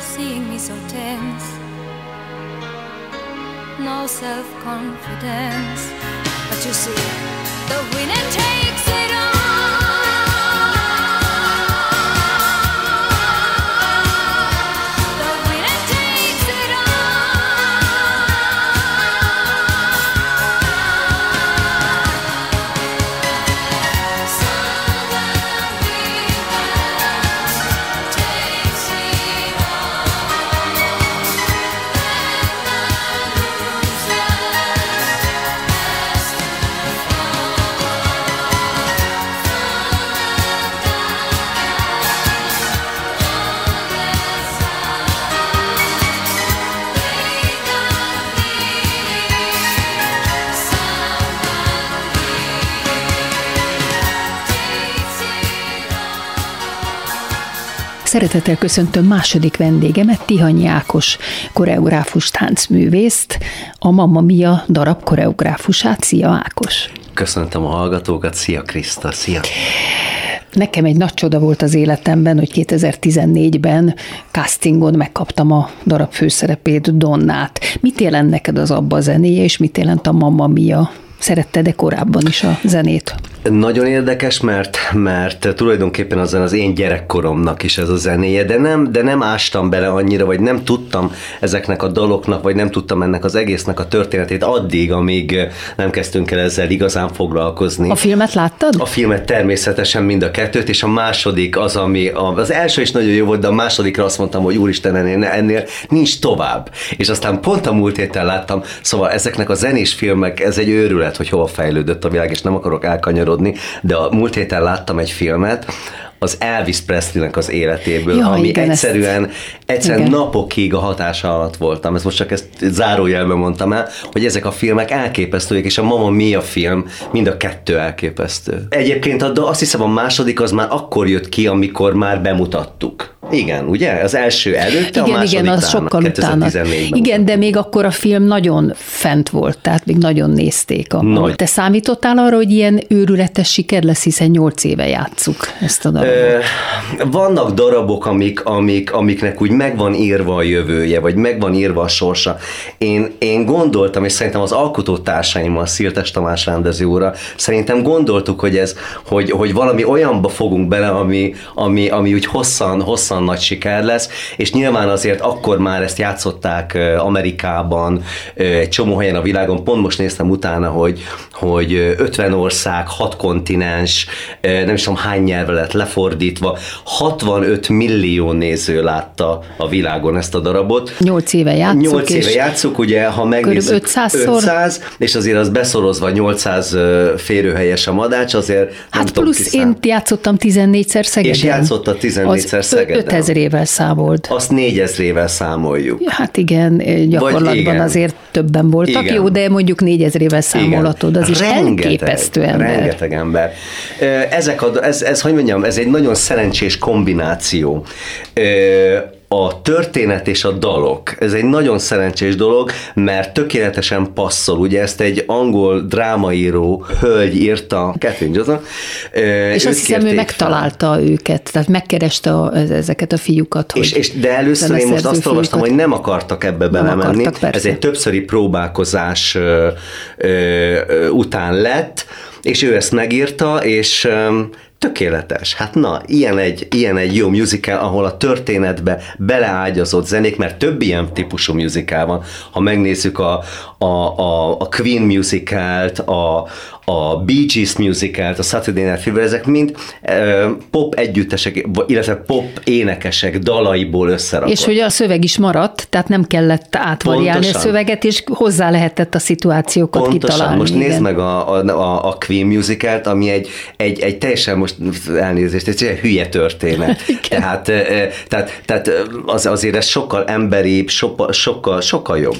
seeing 0.00 0.48
me 0.48 0.58
so 0.58 0.74
tense, 0.88 1.46
no 3.78 4.06
self 4.06 4.46
confidence. 4.62 5.82
But 6.48 6.60
you 6.66 6.72
see, 6.72 7.02
the 7.70 7.78
winner 7.94 8.24
takes 8.30 8.57
Szeretettel 58.08 58.56
köszöntöm 58.56 59.04
második 59.04 59.56
vendégemet, 59.56 60.24
Tihanyi 60.26 60.66
Ákos 60.66 61.18
koreográfus 61.52 62.30
táncművészt, 62.30 63.38
a 63.78 63.90
Mamma 63.90 64.20
Mia 64.20 64.64
darab 64.68 65.02
koreográfusát. 65.02 66.02
Szia 66.02 66.28
Ákos! 66.28 66.90
Köszöntöm 67.14 67.64
a 67.64 67.68
hallgatókat, 67.68 68.34
szia 68.34 68.62
Kriszta, 68.62 69.12
szia! 69.12 69.40
Nekem 70.52 70.84
egy 70.84 70.96
nagy 70.96 71.14
csoda 71.14 71.38
volt 71.38 71.62
az 71.62 71.74
életemben, 71.74 72.38
hogy 72.38 72.50
2014-ben 72.54 73.94
castingon 74.30 74.94
megkaptam 74.94 75.52
a 75.52 75.70
darab 75.86 76.12
főszerepét, 76.12 76.96
Donnát. 76.96 77.60
Mit 77.80 78.00
jelent 78.00 78.30
neked 78.30 78.58
az 78.58 78.70
abba 78.70 78.96
a 78.96 79.00
zenéje, 79.00 79.42
és 79.42 79.56
mit 79.56 79.78
jelent 79.78 80.06
a 80.06 80.12
Mamma 80.12 80.46
Mia? 80.46 80.90
Szeretted-e 81.18 81.72
korábban 81.72 82.22
is 82.26 82.42
a 82.42 82.58
zenét? 82.64 83.14
Nagyon 83.50 83.86
érdekes, 83.86 84.40
mert, 84.40 84.78
mert 84.92 85.54
tulajdonképpen 85.56 86.18
azon 86.18 86.40
az 86.40 86.52
én 86.52 86.74
gyerekkoromnak 86.74 87.62
is 87.62 87.78
ez 87.78 87.88
a 87.88 87.96
zenéje, 87.96 88.44
de 88.44 88.58
nem, 88.58 88.92
de 88.92 89.02
nem 89.02 89.22
ástam 89.22 89.70
bele 89.70 89.88
annyira, 89.88 90.24
vagy 90.24 90.40
nem 90.40 90.64
tudtam 90.64 91.12
ezeknek 91.40 91.82
a 91.82 91.88
daloknak, 91.88 92.42
vagy 92.42 92.54
nem 92.54 92.70
tudtam 92.70 93.02
ennek 93.02 93.24
az 93.24 93.34
egésznek 93.34 93.80
a 93.80 93.88
történetét 93.88 94.44
addig, 94.44 94.92
amíg 94.92 95.48
nem 95.76 95.90
kezdtünk 95.90 96.30
el 96.30 96.38
ezzel 96.38 96.70
igazán 96.70 97.08
foglalkozni. 97.08 97.90
A 97.90 97.94
filmet 97.94 98.34
láttad? 98.34 98.74
A 98.78 98.86
filmet 98.86 99.24
természetesen 99.24 100.02
mind 100.02 100.22
a 100.22 100.30
kettőt, 100.30 100.68
és 100.68 100.82
a 100.82 100.88
második 100.88 101.58
az, 101.58 101.76
ami, 101.76 102.08
a, 102.08 102.36
az 102.36 102.52
első 102.52 102.80
is 102.80 102.90
nagyon 102.90 103.10
jó 103.10 103.24
volt, 103.24 103.40
de 103.40 103.46
a 103.46 103.52
másodikra 103.52 104.04
azt 104.04 104.18
mondtam, 104.18 104.42
hogy 104.42 104.56
úristen, 104.56 104.96
ennél, 104.96 105.24
ennél 105.24 105.64
nincs 105.88 106.20
tovább. 106.20 106.70
És 106.96 107.08
aztán 107.08 107.40
pont 107.40 107.66
a 107.66 107.72
múlt 107.72 107.96
héten 107.96 108.26
láttam, 108.26 108.62
szóval 108.80 109.10
ezeknek 109.10 109.50
a 109.50 109.54
zenés 109.54 109.94
filmek, 109.94 110.40
ez 110.40 110.58
egy 110.58 110.68
őrület, 110.68 111.07
hogy 111.16 111.28
hova 111.28 111.46
fejlődött 111.46 112.04
a 112.04 112.08
világ, 112.08 112.30
és 112.30 112.42
nem 112.42 112.54
akarok 112.54 112.84
elkanyarodni, 112.84 113.54
de 113.82 113.96
a 113.96 114.14
múlt 114.14 114.34
héten 114.34 114.62
láttam 114.62 114.98
egy 114.98 115.10
filmet, 115.10 115.66
az 116.18 116.36
Elvis 116.40 116.80
Presleynek 116.80 117.36
az 117.36 117.50
életéből, 117.50 118.16
Ja, 118.16 118.30
ami 118.30 118.48
igen, 118.48 118.70
ezt- 118.70 118.84
egyszerűen, 118.84 119.30
egyszerűen 119.66 120.00
igen. 120.06 120.10
napokig 120.18 120.74
a 120.74 120.78
hatása 120.78 121.34
alatt 121.34 121.56
voltam. 121.56 121.94
Ezt 121.94 122.04
most 122.04 122.16
csak 122.16 122.30
ezt 122.30 122.48
zárójelben 122.60 123.36
mondtam 123.36 123.72
el, 123.72 123.88
hogy 124.12 124.24
ezek 124.24 124.46
a 124.46 124.50
filmek 124.50 124.90
elképesztőek, 124.90 125.64
és 125.64 125.78
a 125.78 125.82
Mama 125.82 126.10
Mia 126.10 126.40
film 126.40 126.86
mind 127.12 127.26
a 127.26 127.36
kettő 127.36 127.78
elképesztő. 127.78 128.66
Egyébként 128.68 129.22
a, 129.22 129.48
azt 129.48 129.60
hiszem 129.60 129.82
a 129.82 129.86
második 129.86 130.40
az 130.40 130.50
már 130.50 130.66
akkor 130.70 131.08
jött 131.08 131.28
ki, 131.28 131.46
amikor 131.46 131.94
már 131.94 132.22
bemutattuk. 132.22 133.16
Igen, 133.30 133.64
ugye? 133.68 133.92
Az 133.92 134.14
első 134.14 134.56
előtte, 134.56 135.00
a 135.00 135.06
Igen, 135.06 135.18
második 135.18 135.40
igen, 135.40 135.52
az 135.52 135.68
talán 135.70 135.82
sokkal 135.86 136.02
utána. 136.04 136.46
2014-ben 136.48 136.98
Igen, 136.98 137.24
de 137.24 137.36
még 137.36 137.56
akkor 137.56 137.84
a 137.84 137.90
film 137.90 138.22
nagyon 138.22 138.72
fent 138.76 139.28
volt, 139.30 139.58
tehát 139.58 139.86
még 139.86 139.96
nagyon 139.96 140.30
nézték. 140.30 140.92
A, 140.94 141.02
Nagy. 141.02 141.34
Te 141.34 141.46
számítottál 141.46 142.18
arra, 142.18 142.36
hogy 142.36 142.50
ilyen 142.50 142.80
őrületes 142.88 143.52
siker 143.52 143.82
lesz, 143.82 144.02
hiszen 144.02 144.28
nyolc 144.30 144.64
éve 144.64 144.88
játsszuk 144.88 145.36
ezt 145.60 145.84
a 145.84 145.90
darabot? 145.90 146.07
Vannak 147.10 147.50
darabok, 147.50 148.06
amik, 148.06 148.44
amik, 148.44 148.92
amiknek 148.92 149.40
úgy 149.40 149.50
megvan 149.50 149.94
írva 149.94 150.34
a 150.34 150.42
jövője, 150.42 151.00
vagy 151.00 151.14
megvan 151.14 151.54
írva 151.54 151.82
a 151.82 151.88
sorsa. 151.88 152.36
Én, 152.78 153.12
én 153.18 153.44
gondoltam, 153.44 154.04
és 154.04 154.12
szerintem 154.12 154.40
az 154.40 154.52
alkotótársaimmal, 154.52 155.66
Szirtes 155.66 156.10
Tamás 156.10 156.46
rendező 156.46 156.84
úrral, 156.84 157.14
szerintem 157.36 157.82
gondoltuk, 157.82 158.40
hogy 158.40 158.56
ez, 158.56 158.76
hogy, 159.06 159.30
hogy 159.30 159.52
valami 159.52 159.84
olyanba 159.84 160.28
fogunk 160.28 160.68
bele, 160.68 160.88
ami, 160.88 161.34
ami, 161.54 161.88
ami 161.88 162.14
úgy 162.14 162.24
hosszan, 162.24 162.82
hosszan 162.82 163.22
nagy 163.22 163.40
siker 163.40 163.84
lesz, 163.84 164.08
és 164.36 164.52
nyilván 164.52 164.88
azért 164.88 165.20
akkor 165.20 165.58
már 165.58 165.82
ezt 165.82 165.98
játszották 165.98 166.78
Amerikában, 166.98 168.02
egy 168.34 168.68
csomó 168.68 168.96
helyen 168.98 169.16
a 169.16 169.22
világon, 169.22 169.64
pont 169.64 169.82
most 169.82 169.98
néztem 169.98 170.30
utána, 170.30 170.68
hogy, 170.68 171.00
hogy 171.32 171.72
ö, 171.72 171.92
50 171.96 172.32
ország, 172.32 172.88
6 172.88 173.16
kontinens, 173.16 174.06
nem 174.40 174.74
is 174.74 174.82
tudom 174.82 174.98
hány 174.98 175.22
nyelvre 175.22 175.54
lett 175.54 175.72
lefordítva, 175.98 176.58
65 176.84 177.68
millió 177.68 178.32
néző 178.32 178.82
látta 178.82 179.42
a 179.56 179.68
világon 179.68 180.16
ezt 180.16 180.34
a 180.34 180.38
darabot. 180.40 180.92
Nyolc 180.98 181.32
éve 181.32 181.56
játszuk, 181.56 181.80
8 181.80 182.10
éve 182.10 182.30
játszuk, 182.30 182.78
ugye, 182.78 183.06
ha 183.06 183.24
megnézzük, 183.24 183.82
Körülbelül 183.82 184.08
500-szor. 184.08 184.36
500, 184.36 184.82
és 184.98 185.14
azért 185.14 185.36
az 185.36 185.48
beszorozva 185.48 186.10
800 186.10 186.72
ö, 186.72 187.12
férőhelyes 187.16 187.86
a 187.86 187.92
madács, 187.92 188.34
azért 188.34 188.68
nem 188.68 188.76
Hát 188.90 189.06
tudom 189.06 189.24
plusz 189.24 189.36
kiszám- 189.36 189.66
én 189.84 189.90
játszottam 189.90 190.36
14-szer 190.38 191.04
Szegeden. 191.04 191.34
És 191.34 191.42
játszottad 191.42 191.96
14-szer 192.00 192.58
Az 192.58 192.66
Szegeden. 192.66 193.22
5000-ével 193.22 193.64
számolt. 193.64 194.26
Azt 194.30 194.50
négyezrével 194.50 195.28
számoljuk. 195.28 196.00
Hát 196.10 196.36
igen, 196.36 196.82
gyakorlatban 197.08 197.56
igen. 197.56 197.80
azért 197.80 198.14
többen 198.30 198.70
voltak, 198.70 199.02
Igen. 199.02 199.14
jó, 199.14 199.28
de 199.28 199.48
mondjuk 199.48 199.80
négyezerével 199.80 200.40
számolhatod, 200.40 201.16
az 201.16 201.28
is 201.28 201.38
Rengeteg, 201.38 201.84
elképesztő 201.84 202.42
ember. 202.42 202.68
Rengeteg 202.68 203.12
ember. 203.12 203.52
Ezek 204.30 204.62
a, 204.62 204.84
ez, 204.84 205.02
ez, 205.02 205.20
hogy 205.20 205.34
mondjam, 205.34 205.64
ez 205.64 205.78
egy 205.78 205.87
nagyon 205.90 206.14
szerencsés 206.14 206.78
kombináció. 206.78 207.86
A 209.30 209.60
történet 209.62 210.28
és 210.28 210.44
a 210.44 210.52
dalok, 210.52 211.14
ez 211.18 211.32
egy 211.32 211.44
nagyon 211.44 211.78
szerencsés 211.78 212.36
dolog, 212.36 212.70
mert 212.94 213.34
tökéletesen 213.34 214.12
passzol. 214.14 214.58
Ugye 214.58 214.80
ezt 214.80 215.00
egy 215.00 215.24
angol 215.26 215.80
drámaíró 215.80 216.86
hölgy 217.00 217.36
írta, 217.36 217.94
Catherine 217.98 218.36
Johnson. 218.36 218.60
És 219.54 219.66
azt 219.66 219.78
hiszem, 219.78 220.06
ő 220.06 220.14
megtalálta 220.14 221.00
őket, 221.02 221.50
tehát 221.52 221.68
megkereste 221.68 222.34
a, 222.34 222.56
ezeket 222.56 223.12
a 223.12 223.16
fiúkat. 223.16 223.72
És, 223.74 223.92
és, 223.92 224.12
de 224.12 224.36
először 224.36 224.78
én 224.78 224.86
most 224.86 225.04
azt 225.04 225.26
olvastam, 225.26 225.60
hogy 225.60 225.74
nem 225.74 225.92
akartak 225.92 226.44
ebbe 226.44 226.68
belemenni. 226.68 227.26
akartak. 227.26 227.54
Ez 227.54 227.66
egy 227.66 227.78
többszöri 227.78 228.20
próbálkozás 228.20 229.34
ö, 229.34 229.68
ö, 230.16 231.08
után 231.08 231.54
lett, 231.54 232.06
és 232.42 232.62
ő 232.62 232.74
ezt 232.76 232.92
megírta, 232.92 233.56
és 233.64 234.08
tökéletes. 234.78 235.54
Hát 235.54 235.74
na, 235.74 236.00
ilyen 236.06 236.38
egy, 236.38 236.66
ilyen 236.70 236.96
egy 236.96 237.16
jó 237.16 237.28
musical, 237.28 237.78
ahol 237.78 238.04
a 238.04 238.16
történetbe 238.16 239.02
beleágyazott 239.18 240.06
zenék, 240.06 240.36
mert 240.36 240.58
több 240.58 240.82
ilyen 240.82 241.12
típusú 241.12 241.54
musical 241.54 242.06
van. 242.06 242.22
Ha 242.50 242.60
megnézzük 242.60 243.18
a, 243.18 243.42
a, 243.78 243.84
a, 243.84 244.50
a 244.60 244.68
Queen 244.68 245.02
musicalt, 245.02 245.98
a, 245.98 246.46
a 246.88 247.16
Bee 247.16 247.44
Gees 247.54 247.76
musicalt, 247.76 248.38
a 248.38 248.42
Saturday 248.42 248.82
Night 248.82 249.00
Fever, 249.00 249.22
ezek 249.22 249.46
mind 249.46 249.76
ö, 250.02 250.50
pop 250.70 250.94
együttesek, 250.94 251.66
illetve 251.86 252.16
pop 252.16 252.60
énekesek 252.64 253.38
dalaiból 253.38 254.08
összerakott. 254.08 254.52
És 254.52 254.64
hogy 254.64 254.78
a 254.78 254.88
szöveg 254.88 255.24
is 255.24 255.38
maradt, 255.38 255.86
tehát 255.90 256.08
nem 256.08 256.24
kellett 256.24 256.76
átvariálni 256.76 257.30
Pontosan. 257.30 257.60
a 257.60 257.64
szöveget, 257.64 258.04
és 258.04 258.22
hozzá 258.26 258.70
lehetett 258.70 259.14
a 259.14 259.18
szituációkat 259.18 260.02
Pontosan, 260.02 260.30
kitalálni. 260.30 260.58
most 260.58 260.74
igen. 260.74 260.88
nézd 260.88 261.00
meg 261.00 261.18
a, 261.18 261.58
a, 261.58 262.08
a, 262.08 262.16
Queen 262.26 262.46
musicalt, 262.46 263.06
ami 263.06 263.30
egy, 263.30 263.48
egy, 263.76 264.00
egy 264.00 264.18
teljesen 264.18 264.58
most 264.58 264.76
elnézést, 265.18 265.68
egy 265.68 265.80
hülye 265.80 266.28
történet. 266.28 267.00
tehát, 267.28 267.68
eh, 267.68 267.80
eh, 267.80 268.12
tehát, 268.28 268.60
tehát 268.64 268.88
eh, 268.88 268.94
az, 269.26 269.46
azért 269.46 269.76
ez 269.76 269.86
sokkal 269.86 270.24
emberibb, 270.24 270.88
sokkal, 270.88 271.32
sokkal, 271.32 271.80
sokkal 271.80 272.18
jobb. 272.18 272.36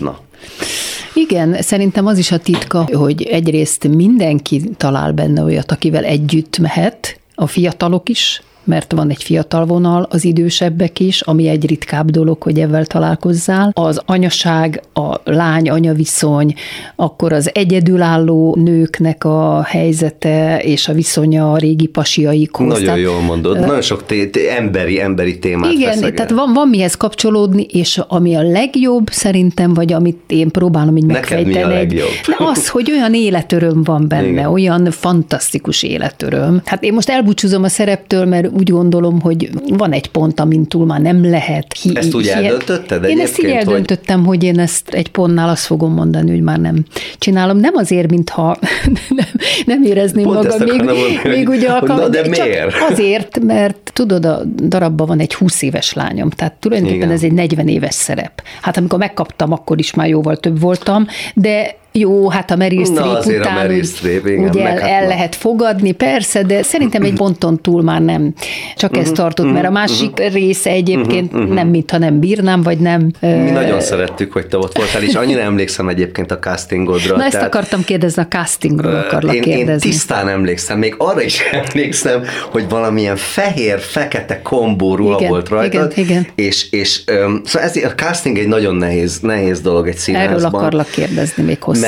Igen, 1.15 1.63
szerintem 1.63 2.07
az 2.07 2.19
is 2.19 2.31
a 2.31 2.39
titka, 2.39 2.89
hogy 2.93 3.23
egyrészt 3.23 3.89
mindenki 3.89 4.63
talál 4.77 5.13
benne 5.13 5.43
olyat, 5.43 5.73
akivel 5.73 6.05
együtt 6.05 6.59
mehet, 6.59 7.21
a 7.35 7.47
fiatalok 7.47 8.09
is, 8.09 8.43
mert 8.69 8.93
van 8.93 9.11
egy 9.11 9.23
fiatal 9.23 9.67
vonal, 9.67 10.07
az 10.11 10.25
idősebbek 10.25 11.01
is, 11.01 11.21
ami 11.21 11.49
egy 11.49 11.67
ritkább 11.67 12.11
dolog, 12.11 12.43
hogy 12.43 12.61
ebben 12.61 12.85
találkozzál. 12.89 13.71
Az 13.75 14.01
anyaság, 14.07 14.83
a 14.95 15.15
lány-anya 15.25 15.93
viszony, 15.93 16.55
akkor 16.97 17.33
az 17.33 17.51
egyedülálló 17.55 18.57
nőknek 18.61 19.25
a 19.25 19.63
helyzete 19.63 20.59
és 20.63 20.89
a 20.89 20.93
viszonya 20.93 21.53
a 21.53 21.57
régi 21.57 21.87
pasiaikhoz. 21.87 22.67
Nagyon 22.69 22.85
Tehát- 22.85 23.01
jól 23.01 23.21
mondod. 23.21 23.61
Nagyon 23.61 23.81
sok 23.81 24.07
té- 24.07 24.31
té- 24.31 24.47
emberi, 24.49 25.01
emberi 25.01 25.39
témát 25.39 25.73
igen, 25.73 25.89
feszeget. 25.93 26.15
tehát 26.15 26.31
van, 26.31 26.53
van 26.53 26.69
mihez 26.69 26.95
kapcsolódni, 26.95 27.63
és 27.63 28.01
ami 28.09 28.35
a 28.35 28.43
legjobb 28.43 29.09
szerintem, 29.11 29.75
vagy 29.75 29.93
amit 29.93 30.19
én 30.27 30.51
próbálom 30.51 30.97
így 30.97 31.05
Neked 31.07 31.31
mi 31.31 31.35
a 31.35 31.37
megfejteni, 31.47 31.75
egy- 31.81 31.91
legjobb? 31.91 32.09
az, 32.39 32.69
hogy 32.69 32.91
olyan 32.91 33.15
életöröm 33.15 33.83
van 33.83 34.09
benne, 34.09 34.27
Igen. 34.29 34.47
olyan 34.51 34.91
fantasztikus 34.91 35.83
életöröm. 35.83 36.61
Hát 36.65 36.83
én 36.83 36.93
most 36.93 37.09
elbúcsúzom 37.11 37.63
a 37.63 37.69
szereptől, 37.69 38.25
mert 38.25 38.53
úgy 38.59 38.71
gondolom, 38.71 39.21
hogy 39.21 39.51
van 39.69 39.93
egy 39.93 40.07
pont, 40.07 40.41
amin 40.41 40.67
túl 40.67 40.87
már 40.87 41.01
nem 41.01 41.31
lehet. 41.31 41.77
Hi- 41.83 41.97
Ezt 41.97 42.15
úgy 42.15 42.27
eldöntötted 42.27 43.05
Én 43.05 43.21
ezt 43.21 43.39
így 43.39 43.45
egyébként, 43.45 43.65
hogy- 43.65 43.73
eldöntöttem, 43.73 44.25
hogy 44.25 44.43
én 44.45 44.59
ezt 44.59 44.89
egy 44.89 45.09
pontnál 45.11 45.49
azt 45.49 45.65
fogom 45.65 45.93
mondani, 45.93 46.31
hogy 46.31 46.41
már 46.43 46.59
nem 46.59 46.85
csinálom. 47.19 47.57
Nem 47.59 47.75
azért, 47.77 48.11
mintha 48.11 48.57
nem, 49.09 49.27
nem 49.67 49.83
érezném 49.83 50.25
Pont 50.25 50.43
magam 50.43 50.59
még, 50.69 50.83
mondani, 50.83 51.19
még 51.25 51.49
ugye 51.49 51.69
akar, 51.69 51.97
na 51.99 52.09
de 52.09 52.23
csak 52.23 52.45
miért? 52.45 52.75
Azért, 52.91 53.41
mert 53.41 53.91
tudod, 53.93 54.25
a 54.25 54.43
darabban 54.69 55.07
van 55.07 55.21
egy 55.21 55.35
20 55.35 55.63
éves 55.63 55.93
lányom, 55.93 56.31
tehát 56.31 56.53
tulajdonképpen 56.53 57.03
Igen. 57.03 57.15
ez 57.15 57.23
egy 57.23 57.33
40 57.33 57.69
éves 57.69 57.95
szerep. 57.95 58.43
Hát 58.61 58.77
amikor 58.77 58.99
megkaptam, 58.99 59.53
akkor 59.53 59.79
is 59.79 59.95
már 59.95 60.09
jóval 60.09 60.37
több 60.37 60.61
voltam, 60.61 61.07
de 61.35 61.77
jó, 61.99 62.29
hát 62.31 62.51
a 62.51 62.57
Meryl 62.57 62.85
Streep 62.85 63.07
azért 63.17 63.39
a 63.39 63.41
után 63.41 63.55
Meryl 63.55 63.83
Streep, 63.85 64.27
igen, 64.27 64.49
ugye 64.49 64.65
el, 64.67 64.79
hát 64.81 64.91
el 65.03 65.07
lehet 65.09 65.35
fogadni, 65.35 65.93
persze, 65.93 66.43
de 66.43 66.63
szerintem 66.63 67.03
egy 67.03 67.13
ponton 67.13 67.61
túl 67.63 67.83
már 67.83 68.01
nem. 68.03 68.33
Csak 68.77 68.91
Mhm, 68.91 69.01
ez 69.01 69.11
tartott, 69.11 69.53
mert 69.53 69.67
a 69.67 69.71
másik 69.71 70.19
része 70.33 70.71
egyébként 70.71 71.49
nem, 71.55 71.69
mintha 71.69 71.99
nem 71.99 72.19
bírnám, 72.21 72.63
vagy 72.63 72.79
nem. 72.79 73.11
Mi 73.21 73.51
nagyon 73.51 73.81
szerettük, 73.81 74.33
hogy 74.33 74.47
te 74.47 74.57
ott 74.59 74.77
voltál, 74.77 75.03
és 75.03 75.15
annyira 75.15 75.41
emlékszem 75.41 75.89
egyébként 75.89 76.31
a 76.31 76.39
castingodra. 76.39 77.17
Na 77.17 77.23
ezt 77.23 77.33
tehát- 77.33 77.47
akartam 77.47 77.85
kérdezni, 77.85 78.23
a 78.23 78.27
castingról 78.29 78.95
akarlak 78.95 79.35
én, 79.35 79.43
kérdezni. 79.43 79.89
én 79.89 79.93
tisztán 79.93 80.29
emlékszem, 80.29 80.79
még 80.79 80.95
arra 80.99 81.23
is 81.23 81.41
emlékszem, 81.73 82.23
hogy 82.51 82.65
valamilyen 82.69 83.17
fehér-fekete 83.17 84.43
kombó 84.43 84.97
ruha 84.97 85.27
volt 85.29 85.49
rajtad. 85.49 85.93
igen, 85.97 86.05
igen. 86.07 86.27
És, 86.35 86.71
és 86.71 87.01
um, 87.27 87.41
szóval 87.45 87.69
ez, 87.69 87.77
a 87.77 87.89
casting 87.97 88.39
egy 88.39 88.49
nagyon 88.49 88.75
nehéz, 88.75 89.19
nehéz 89.21 89.61
dolog 89.61 89.89
egy 89.89 89.97
színházban. 89.97 90.37
Erről 90.37 90.47
akarlak 90.55 90.91
kérdezni 90.91 91.43
még 91.43 91.63
hosszabban. 91.63 91.88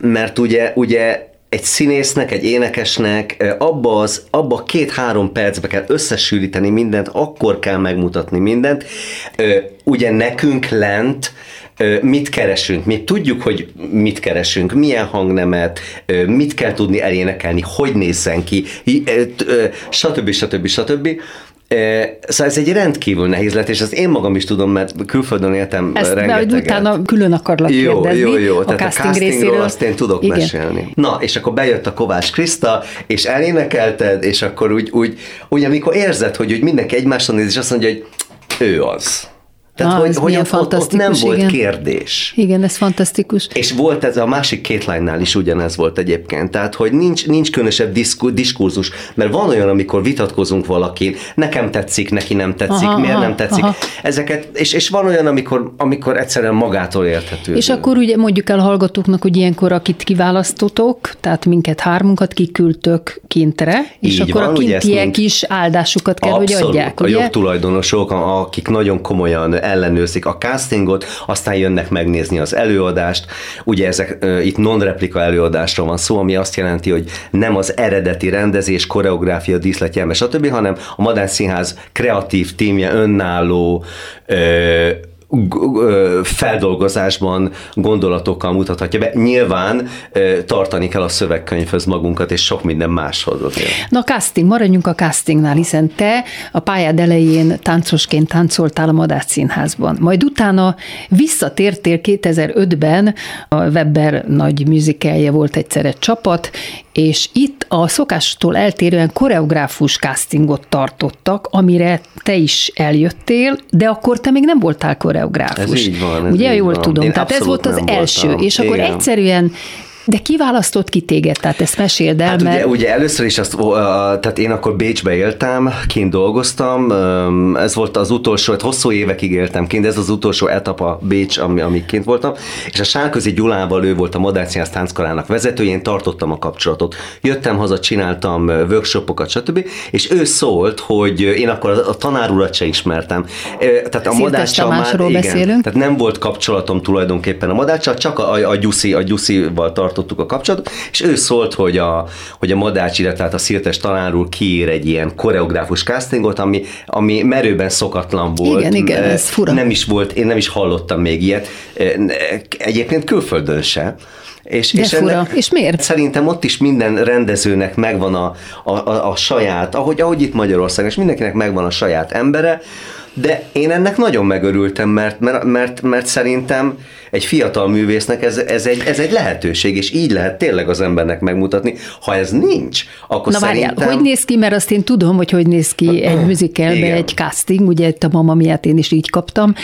Mert 0.00 0.38
ugye, 0.38 0.72
ugye 0.74 1.28
egy 1.48 1.62
színésznek, 1.62 2.32
egy 2.32 2.44
énekesnek 2.44 3.54
abba, 3.58 4.00
az, 4.00 4.26
abba 4.30 4.62
két-három 4.62 5.32
percbe 5.32 5.68
kell 5.68 5.84
összesűríteni 5.86 6.70
mindent, 6.70 7.08
akkor 7.08 7.58
kell 7.58 7.76
megmutatni 7.76 8.38
mindent. 8.38 8.84
Ugye 9.84 10.10
nekünk 10.10 10.68
lent 10.68 11.32
mit 12.00 12.28
keresünk, 12.28 12.84
mi 12.84 13.04
tudjuk, 13.04 13.42
hogy 13.42 13.72
mit 13.90 14.18
keresünk, 14.18 14.72
milyen 14.72 15.04
hangnemet, 15.04 15.80
mit 16.26 16.54
kell 16.54 16.72
tudni 16.72 17.00
elénekelni, 17.00 17.60
hogy 17.64 17.94
nézzen 17.94 18.44
ki, 18.44 18.64
ö, 19.46 19.64
stb. 19.88 20.30
stb. 20.30 20.66
stb. 20.66 21.08
Szóval 22.28 22.46
ez 22.52 22.58
egy 22.58 22.72
rendkívül 22.72 23.28
nehéz 23.28 23.54
lett, 23.54 23.68
és 23.68 23.80
ezt 23.80 23.92
én 23.92 24.08
magam 24.08 24.36
is 24.36 24.44
tudom, 24.44 24.70
mert 24.70 24.92
külföldön 25.06 25.54
éltem 25.54 25.90
Ezt 25.94 26.12
rengeteget. 26.14 26.52
utána 26.64 27.02
külön 27.02 27.32
akarlak 27.32 27.70
Jó, 27.74 28.00
kérdezni. 28.00 28.20
jó, 28.30 28.36
jó. 28.38 28.58
A 28.58 28.64
Tehát 28.64 28.80
a 28.80 28.84
casting 28.84 29.04
castingról 29.06 29.30
részéről. 29.40 29.60
azt 29.62 29.82
én 29.82 29.94
tudok 29.94 30.24
Igen. 30.24 30.38
mesélni. 30.38 30.90
Na, 30.94 31.16
és 31.20 31.36
akkor 31.36 31.52
bejött 31.52 31.86
a 31.86 31.94
Kovács 31.94 32.32
Kriszta, 32.32 32.82
és 33.06 33.24
elénekelted, 33.24 34.24
és 34.24 34.42
akkor 34.42 34.72
úgy, 34.72 34.88
úgy, 34.92 35.18
úgy 35.48 35.64
amikor 35.64 35.94
érzed, 35.96 36.36
hogy 36.36 36.52
úgy 36.52 36.62
mindenki 36.62 36.96
egymásra 36.96 37.34
néz, 37.34 37.46
és 37.46 37.56
azt 37.56 37.70
mondja, 37.70 37.88
hogy 37.88 38.04
ő 38.58 38.82
az. 38.82 39.28
Tehát, 39.80 39.94
Ah, 39.94 40.06
hogy, 40.06 40.16
hogy 40.16 40.36
ott, 40.36 40.52
ott, 40.52 40.74
ott 40.74 40.92
nem 40.92 41.12
fantasztikus, 41.12 41.20
volt 41.22 41.36
igen. 41.36 41.48
kérdés. 41.48 42.32
Igen, 42.36 42.62
ez 42.62 42.76
fantasztikus. 42.76 43.48
És 43.54 43.72
volt 43.72 44.04
ez 44.04 44.16
a 44.16 44.26
másik 44.26 44.60
két 44.60 44.84
lánynál 44.84 45.20
is 45.20 45.34
ugyanez 45.34 45.76
volt 45.76 45.98
egyébként. 45.98 46.50
Tehát, 46.50 46.74
hogy 46.74 46.92
nincs, 46.92 47.26
nincs 47.26 47.50
különösebb 47.50 47.92
diszku, 47.92 48.30
diskurzus, 48.34 48.90
mert 49.14 49.32
van 49.32 49.48
olyan, 49.48 49.68
amikor 49.68 50.02
vitatkozunk 50.02 50.66
valakin, 50.66 51.16
nekem 51.34 51.70
tetszik, 51.70 52.10
neki 52.10 52.34
nem 52.34 52.56
tetszik, 52.56 52.88
Aha, 52.88 52.98
miért 52.98 53.14
aha, 53.14 53.22
nem 53.22 53.36
tetszik. 53.36 53.62
aha. 53.62 53.74
Ezeket, 54.02 54.48
és, 54.52 54.72
és 54.72 54.88
van 54.88 55.06
olyan, 55.06 55.26
amikor, 55.26 55.72
amikor 55.76 56.16
egyszerűen 56.16 56.54
magától 56.54 57.06
érthető. 57.06 57.54
És 57.54 57.68
akkor 57.68 57.96
ugye 57.96 58.16
mondjuk 58.16 58.48
el 58.50 58.58
hallgatóknak, 58.58 59.22
hogy 59.22 59.36
ilyenkor 59.36 59.72
akit 59.72 60.02
kiválasztotok, 60.02 61.10
tehát 61.20 61.46
minket 61.46 61.80
hármunkat 61.80 62.32
kiküldtök 62.32 63.20
kintre, 63.28 63.80
és 64.00 64.12
Így 64.12 64.30
akkor 64.30 64.42
van, 64.42 64.54
a 64.54 64.58
kintiek 64.58 65.16
is 65.16 65.44
áldásukat 65.48 66.18
kell, 66.20 66.32
hogy 66.32 66.52
adják, 66.52 67.00
a 67.00 67.04
ugye? 67.04 67.12
jogtulajdonosok, 67.18 68.10
akik 68.10 68.68
nagyon 68.68 69.02
komolyan 69.02 69.54
ellenőrzik 69.70 70.26
a 70.26 70.36
castingot, 70.36 71.04
aztán 71.26 71.54
jönnek 71.54 71.90
megnézni 71.90 72.38
az 72.38 72.54
előadást. 72.54 73.26
Ugye 73.64 73.86
ezek 73.86 74.26
itt 74.42 74.56
non-replika 74.56 75.22
előadásról 75.22 75.86
van 75.86 75.96
szó, 75.96 76.18
ami 76.18 76.36
azt 76.36 76.56
jelenti, 76.56 76.90
hogy 76.90 77.10
nem 77.30 77.56
az 77.56 77.76
eredeti 77.76 78.28
rendezés, 78.28 78.86
koreográfia, 78.86 79.58
díszletjelme, 79.58 80.12
stb., 80.12 80.48
hanem 80.48 80.76
a 80.96 81.02
Madár 81.02 81.28
Színház 81.28 81.78
kreatív 81.92 82.54
tímje 82.54 82.92
önálló 82.92 83.84
ö, 84.26 84.90
feldolgozásban 86.22 87.50
gondolatokkal 87.74 88.52
mutathatja 88.52 88.98
be. 88.98 89.10
Nyilván 89.14 89.88
tartani 90.46 90.88
kell 90.88 91.02
a 91.02 91.08
szövegkönyvhöz 91.08 91.84
magunkat, 91.84 92.30
és 92.30 92.44
sok 92.44 92.64
minden 92.64 92.90
máshoz 92.90 93.42
azért. 93.42 93.70
Na 93.88 94.02
casting, 94.02 94.46
maradjunk 94.46 94.86
a 94.86 94.94
castingnál, 94.94 95.54
hiszen 95.54 95.92
te 95.96 96.24
a 96.52 96.58
pályád 96.58 97.00
elején 97.00 97.58
táncosként 97.62 98.28
táncoltál 98.28 98.88
a 98.88 98.92
Madách 98.92 99.26
Színházban. 99.26 99.96
Majd 100.00 100.24
utána 100.24 100.76
visszatértél 101.08 102.00
2005-ben, 102.02 103.14
a 103.48 103.68
Webber 103.68 104.24
nagy 104.28 104.68
musicalje 104.68 105.30
volt 105.30 105.56
egyszer 105.56 105.86
egy 105.86 105.98
csapat, 105.98 106.50
és 106.92 107.28
itt 107.32 107.66
a 107.68 107.88
szokástól 107.88 108.56
eltérően 108.56 109.10
koreográfus 109.12 109.96
castingot 109.98 110.66
tartottak, 110.68 111.48
amire 111.50 112.00
te 112.22 112.34
is 112.34 112.72
eljöttél, 112.74 113.58
de 113.70 113.88
akkor 113.88 114.20
te 114.20 114.30
még 114.30 114.44
nem 114.44 114.58
voltál 114.58 114.96
koreográfus. 114.96 115.80
Ez 115.80 115.86
így 115.86 116.00
van, 116.00 116.26
ez 116.26 116.32
Ugye, 116.32 116.50
így 116.52 116.56
jól 116.56 116.72
van. 116.72 116.82
tudom. 116.82 117.04
Én 117.04 117.12
Tehát 117.12 117.30
ez 117.30 117.46
volt 117.46 117.66
az 117.66 117.74
nem 117.74 117.84
első, 117.86 118.26
voltam. 118.26 118.44
és 118.44 118.58
akkor 118.58 118.76
Igen. 118.76 118.92
egyszerűen 118.92 119.52
de 120.04 120.18
kiválasztott 120.18 120.88
ki 120.88 121.00
téged, 121.00 121.36
tehát 121.40 121.60
ezt 121.60 121.76
meséld 121.78 122.20
el, 122.20 122.28
Hát 122.28 122.42
mert... 122.42 122.56
ugye, 122.56 122.66
ugye 122.66 122.92
először 122.92 123.26
is 123.26 123.38
azt, 123.38 123.56
tehát 124.20 124.38
én 124.38 124.50
akkor 124.50 124.76
Bécsbe 124.76 125.14
éltem, 125.14 125.72
kint 125.86 126.10
dolgoztam, 126.10 126.92
ez 127.56 127.74
volt 127.74 127.96
az 127.96 128.10
utolsó, 128.10 128.52
hát 128.52 128.62
hosszú 128.62 128.92
évekig 128.92 129.32
éltem 129.32 129.66
kint, 129.66 129.86
ez 129.86 129.98
az 129.98 130.08
utolsó 130.08 130.46
etapa 130.46 130.98
Bécs, 131.02 131.38
ami, 131.38 131.60
amíg 131.60 131.84
kint 131.84 132.04
voltam, 132.04 132.32
és 132.70 132.80
a 132.80 132.84
Sárközi 132.84 133.32
Gyulával 133.32 133.84
ő 133.84 133.94
volt 133.94 134.14
a 134.14 134.44
Színház 134.46 134.70
tánckarának 134.70 135.26
vezetője, 135.26 135.70
én 135.70 135.82
tartottam 135.82 136.32
a 136.32 136.38
kapcsolatot. 136.38 136.94
Jöttem 137.20 137.56
haza, 137.56 137.78
csináltam 137.78 138.48
workshopokat, 138.48 139.28
stb. 139.28 139.66
És 139.90 140.10
ő 140.10 140.24
szólt, 140.24 140.80
hogy 140.80 141.20
én 141.20 141.48
akkor 141.48 141.70
a, 141.70 141.96
tanárulat 141.96 142.54
se 142.54 142.64
ismertem. 142.64 143.26
Tehát 143.58 144.06
a 144.06 144.12
Madáccsal 144.12 144.68
már, 144.68 144.94
igen, 144.94 145.12
beszélünk. 145.12 145.62
tehát 145.62 145.78
nem 145.78 145.96
volt 145.96 146.18
kapcsolatom 146.18 146.82
tulajdonképpen 146.82 147.50
a 147.50 147.54
Madáccsal, 147.54 147.94
csak 147.94 148.18
a, 148.18 148.32
a, 148.32 148.48
a 148.48 148.56
Gyuszi, 148.56 148.92
a 148.92 149.02
Gyuszival 149.02 149.72
tartottuk 149.92 150.18
a 150.18 150.26
kapcsolatot, 150.26 150.70
és 150.90 151.00
ő 151.00 151.14
szólt, 151.14 151.54
hogy 151.54 151.78
a, 151.78 152.06
hogy 152.38 152.52
a 152.52 152.56
Madács, 152.56 152.98
illetve 152.98 153.16
tehát 153.16 153.34
a 153.34 153.38
Szirtes 153.38 153.78
tanárul 153.78 154.28
kiír 154.28 154.68
egy 154.68 154.86
ilyen 154.86 155.14
koreográfus 155.16 155.82
castingot, 155.82 156.38
ami, 156.38 156.62
ami 156.86 157.22
merőben 157.22 157.68
szokatlan 157.68 158.34
volt. 158.34 158.60
Igen, 158.60 158.74
igen, 158.74 159.02
ez 159.02 159.28
fura. 159.28 159.52
Nem 159.52 159.70
is 159.70 159.84
volt, 159.84 160.12
én 160.12 160.26
nem 160.26 160.36
is 160.36 160.48
hallottam 160.48 161.00
még 161.00 161.22
ilyet. 161.22 161.48
Egyébként 162.58 163.04
külföldön 163.04 163.62
se. 163.62 163.94
És, 164.42 164.72
De 164.72 164.84
fura. 164.84 165.26
És 165.34 165.50
miért? 165.50 165.80
Szerintem 165.80 166.26
ott 166.26 166.44
is 166.44 166.56
minden 166.56 167.04
rendezőnek 167.04 167.76
megvan 167.76 168.14
a, 168.14 168.34
a, 168.64 168.72
a, 168.72 169.10
a 169.10 169.16
saját, 169.16 169.74
ahogy, 169.74 170.00
ahogy 170.00 170.22
itt 170.22 170.34
Magyarországon, 170.34 170.90
és 170.90 170.96
mindenkinek 170.96 171.34
megvan 171.34 171.64
a 171.64 171.70
saját 171.70 172.12
embere, 172.12 172.60
de 173.14 173.42
én 173.52 173.70
ennek 173.70 173.96
nagyon 173.96 174.26
megörültem, 174.26 174.88
mert, 174.88 175.20
mert, 175.20 175.44
mert, 175.44 175.82
mert 175.82 176.06
szerintem 176.06 176.78
egy 177.10 177.24
fiatal 177.24 177.68
művésznek 177.68 178.24
ez, 178.24 178.38
ez, 178.38 178.66
egy, 178.66 178.82
ez 178.86 178.98
egy 178.98 179.10
lehetőség, 179.10 179.76
és 179.76 179.92
így 179.92 180.10
lehet 180.10 180.38
tényleg 180.38 180.68
az 180.68 180.80
embernek 180.80 181.20
megmutatni. 181.20 181.74
Ha 182.00 182.14
ez 182.14 182.30
nincs, 182.30 182.84
akkor 183.08 183.32
Na 183.32 183.38
várjál, 183.38 183.68
szerintem... 183.68 183.88
hogy 183.88 184.02
néz 184.02 184.24
ki, 184.24 184.36
mert 184.36 184.54
azt 184.54 184.70
én 184.70 184.82
tudom, 184.82 185.16
hogy 185.16 185.30
hogy 185.30 185.46
néz 185.46 185.72
ki 185.72 186.02
egy 186.04 186.24
musicalbe 186.24 186.76
Igen. 186.76 186.96
egy 186.96 187.12
casting, 187.14 187.68
ugye 187.68 187.88
itt 187.88 188.04
a 188.04 188.08
Mama 188.12 188.34
miatt 188.34 188.66
én 188.66 188.78
is 188.78 188.90
így 188.90 189.10
kaptam. 189.10 189.54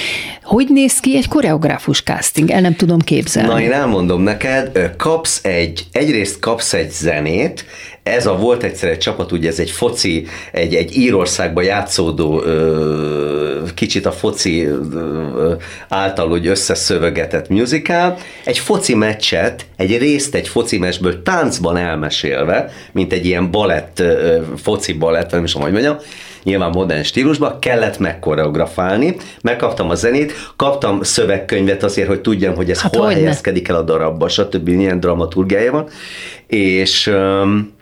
Hogy 0.43 0.67
néz 0.69 1.01
ki 1.01 1.17
egy 1.17 1.29
koreográfus 1.29 2.03
casting? 2.03 2.51
El 2.51 2.61
nem 2.61 2.75
tudom 2.75 2.99
képzelni. 2.99 3.49
Na, 3.49 3.61
én 3.61 3.73
elmondom 3.73 4.23
neked, 4.23 4.95
kapsz 4.97 5.45
egy, 5.45 5.87
egyrészt 5.93 6.39
kapsz 6.39 6.73
egy 6.73 6.91
zenét, 6.91 7.65
ez 8.07 8.27
a 8.27 8.37
volt 8.37 8.63
egyszer 8.63 8.91
egy 8.91 8.99
csapat, 8.99 9.33
ugye 9.33 9.49
ez 9.49 9.59
egy 9.59 9.71
foci, 9.71 10.27
egy, 10.53 10.75
egy 10.75 10.97
Írországban 10.97 11.65
játszódó, 11.65 12.43
ö, 12.43 13.63
kicsit 13.75 14.07
a 14.07 14.13
foci 14.13 14.65
ö, 14.65 15.53
által 15.89 16.31
úgy 16.33 16.47
összeszövegetett 16.47 17.49
musical, 17.49 18.19
egy 18.45 18.59
foci 18.59 18.95
meccset, 18.95 19.67
egy 19.77 19.99
részt 19.99 20.35
egy 20.35 20.49
foci 20.49 20.79
meccsből 20.79 21.23
táncban 21.23 21.77
elmesélve, 21.77 22.71
mint 22.93 23.13
egy 23.13 23.27
ilyen 23.27 23.51
balett, 23.51 23.99
ö, 24.01 24.41
foci 24.57 24.93
balett, 24.93 25.31
nem 25.31 25.45
is 25.45 25.51
tudom, 25.53 25.67
hogy 25.67 25.77
mondjam, 25.83 25.97
nyilván 26.43 26.71
modern 26.71 27.03
stílusban, 27.03 27.59
kellett 27.61 27.99
megkoreografálni, 27.99 29.17
megkaptam 29.43 29.91
a 29.91 29.95
zenét, 29.95 30.33
kaptam 30.57 31.03
szövegkönyvet 31.03 31.83
azért, 31.83 32.09
hogy 32.09 32.21
tudjam, 32.21 32.55
hogy 32.55 32.71
ez 32.71 32.81
Hát 32.81 32.95
hol 32.95 33.05
hogyne. 33.05 33.21
helyezkedik 33.21 33.69
el 33.69 33.77
a 33.77 33.83
darabba, 33.83 34.29
stb. 34.29 34.69
milyen 34.69 35.01
dramaturgiája 35.01 35.73
van, 35.73 35.89
és 36.47 37.07
öm, 37.07 37.75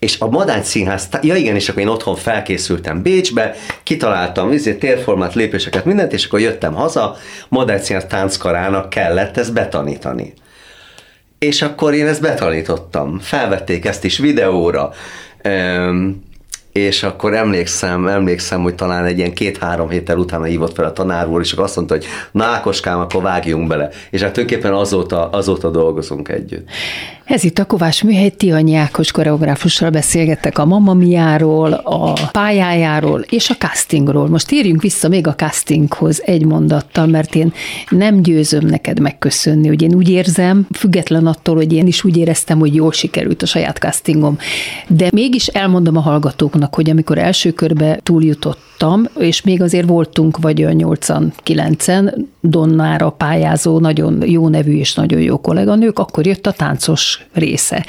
és 0.00 0.20
a 0.20 0.30
Madány 0.30 0.62
Színház, 0.62 1.08
ja 1.22 1.34
igen, 1.34 1.54
és 1.54 1.68
akkor 1.68 1.82
én 1.82 1.88
otthon 1.88 2.16
felkészültem 2.16 3.02
Bécsbe, 3.02 3.54
kitaláltam 3.82 4.52
izé, 4.52 4.74
térformát, 4.74 5.34
lépéseket, 5.34 5.84
mindent, 5.84 6.12
és 6.12 6.24
akkor 6.24 6.40
jöttem 6.40 6.74
haza, 6.74 7.16
Madány 7.48 7.80
Színház 7.80 8.06
tánckarának 8.08 8.90
kellett 8.90 9.36
ezt 9.36 9.52
betanítani. 9.52 10.32
És 11.38 11.62
akkor 11.62 11.94
én 11.94 12.06
ezt 12.06 12.20
betanítottam. 12.20 13.18
Felvették 13.18 13.84
ezt 13.84 14.04
is 14.04 14.18
videóra. 14.18 14.92
Öm, 15.42 16.22
és 16.72 17.02
akkor 17.02 17.34
emlékszem, 17.34 18.08
emlékszem, 18.08 18.62
hogy 18.62 18.74
talán 18.74 19.04
egy 19.04 19.18
ilyen 19.18 19.32
két-három 19.32 19.88
héttel 19.88 20.18
utána 20.18 20.44
hívott 20.44 20.74
fel 20.74 20.84
a 20.84 20.92
tanár 20.92 21.28
úr, 21.28 21.40
és 21.40 21.52
akkor 21.52 21.64
azt 21.64 21.76
mondta, 21.76 21.94
hogy 21.94 22.06
na 22.32 22.44
Ákoskám, 22.44 22.98
akkor 22.98 23.22
vágjunk 23.22 23.68
bele. 23.68 23.88
És 24.10 24.20
hát 24.20 24.32
tulajdonképpen 24.32 24.74
azóta, 24.74 25.28
azóta 25.30 25.70
dolgozunk 25.70 26.28
együtt. 26.28 26.68
Ez 27.24 27.44
itt 27.44 27.58
a 27.58 27.64
Kovács 27.64 28.04
Műhely, 28.04 28.30
Tihanyi 28.30 28.74
Ákos 28.74 29.12
koreográfussal 29.12 29.90
beszélgettek 29.90 30.58
a 30.58 30.64
Mamma 30.64 30.94
Miáról, 30.94 31.72
a 31.72 32.12
pályájáról 32.32 33.20
és 33.20 33.50
a 33.50 33.54
castingról. 33.54 34.28
Most 34.28 34.46
térjünk 34.46 34.82
vissza 34.82 35.08
még 35.08 35.26
a 35.26 35.34
castinghoz 35.34 36.22
egy 36.24 36.44
mondattal, 36.44 37.06
mert 37.06 37.34
én 37.34 37.52
nem 37.88 38.22
győzöm 38.22 38.66
neked 38.66 39.00
megköszönni, 39.00 39.68
hogy 39.68 39.82
én 39.82 39.94
úgy 39.94 40.08
érzem, 40.08 40.66
független 40.72 41.26
attól, 41.26 41.54
hogy 41.54 41.72
én 41.72 41.86
is 41.86 42.04
úgy 42.04 42.16
éreztem, 42.16 42.58
hogy 42.58 42.74
jól 42.74 42.92
sikerült 42.92 43.42
a 43.42 43.46
saját 43.46 43.76
castingom. 43.76 44.38
De 44.88 45.08
mégis 45.12 45.46
elmondom 45.46 45.96
a 45.96 46.00
hallgatóknak, 46.00 46.59
hogy 46.74 46.90
amikor 46.90 47.18
első 47.18 47.52
körbe 47.52 47.98
túljutottam, 48.02 49.04
és 49.18 49.42
még 49.42 49.62
azért 49.62 49.88
voltunk 49.88 50.38
vagy 50.38 50.64
olyan 50.64 50.98
8-9-en, 51.00 52.14
Donnára 52.40 53.10
pályázó, 53.10 53.78
nagyon 53.78 54.22
jó 54.26 54.48
nevű 54.48 54.78
és 54.78 54.94
nagyon 54.94 55.20
jó 55.20 55.38
kolléganők, 55.40 55.98
akkor 55.98 56.26
jött 56.26 56.46
a 56.46 56.52
táncos 56.52 57.26
része. 57.32 57.86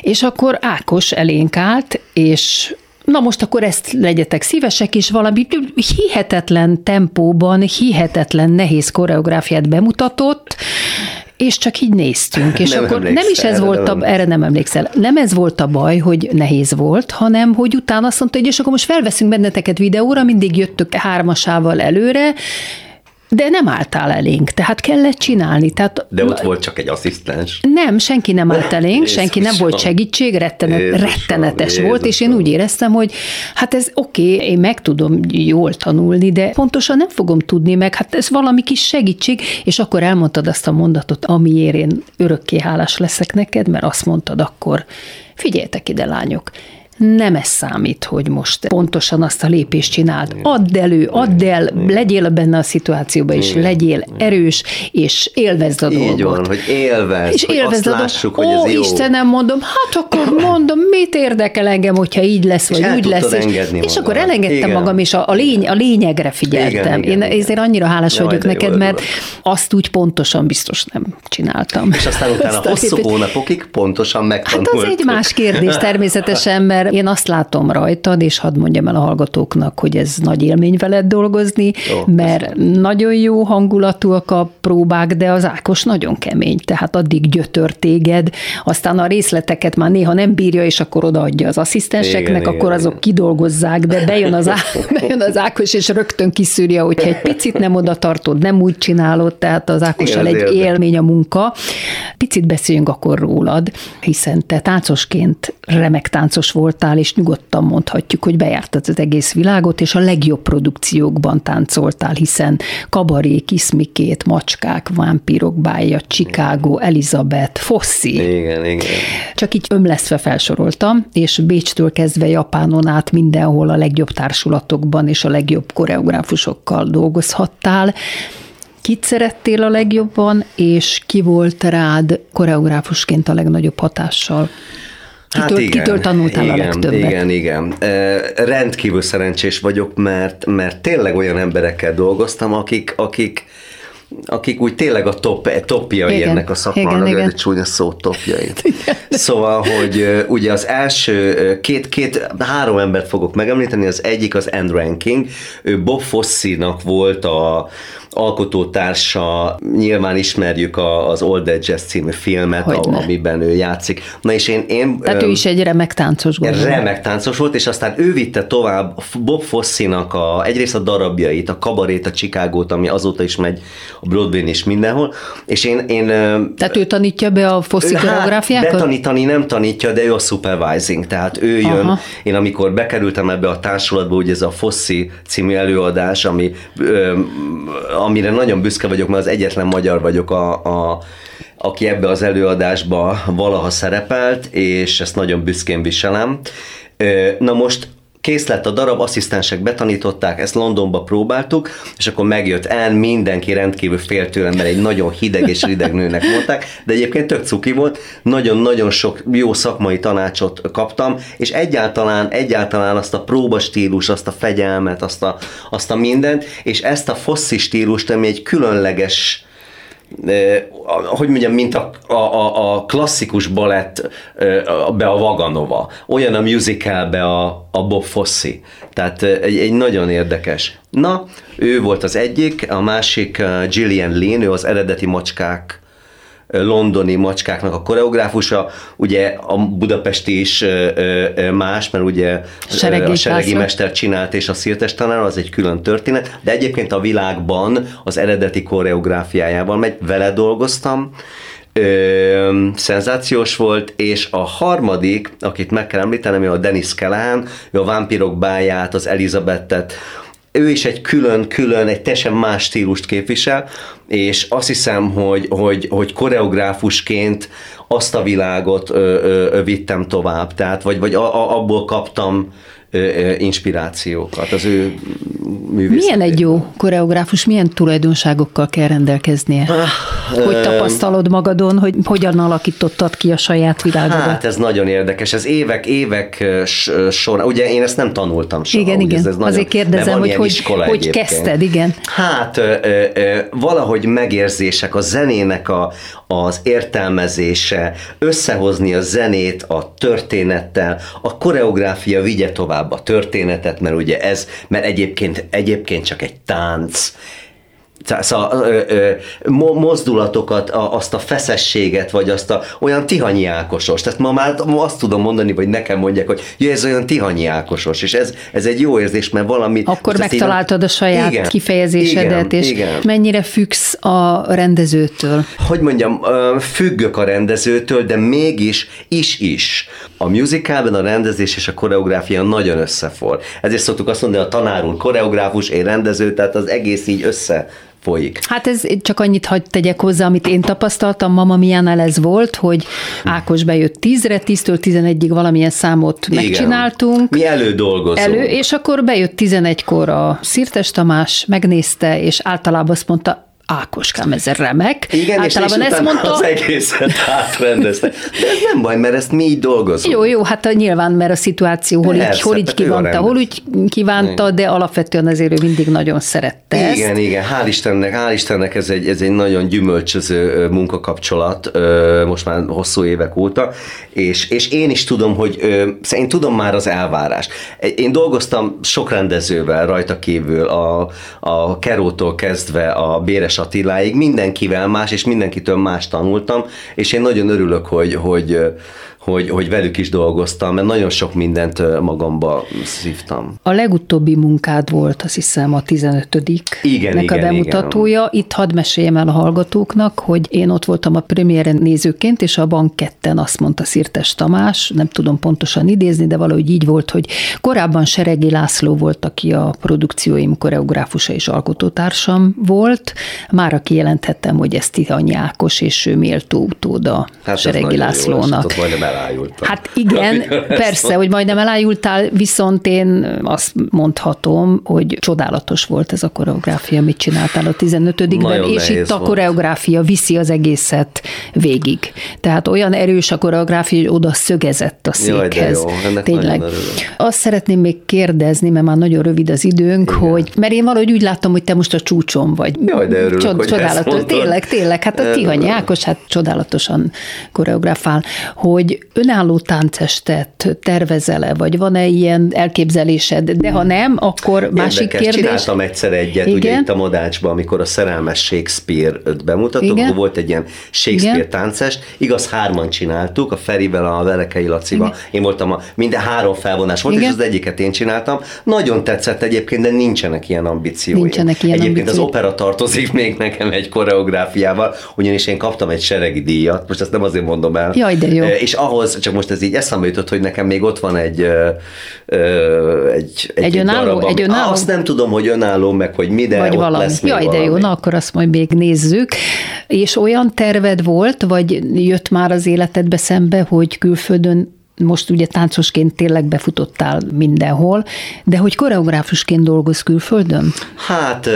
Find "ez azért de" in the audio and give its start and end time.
289.26-289.68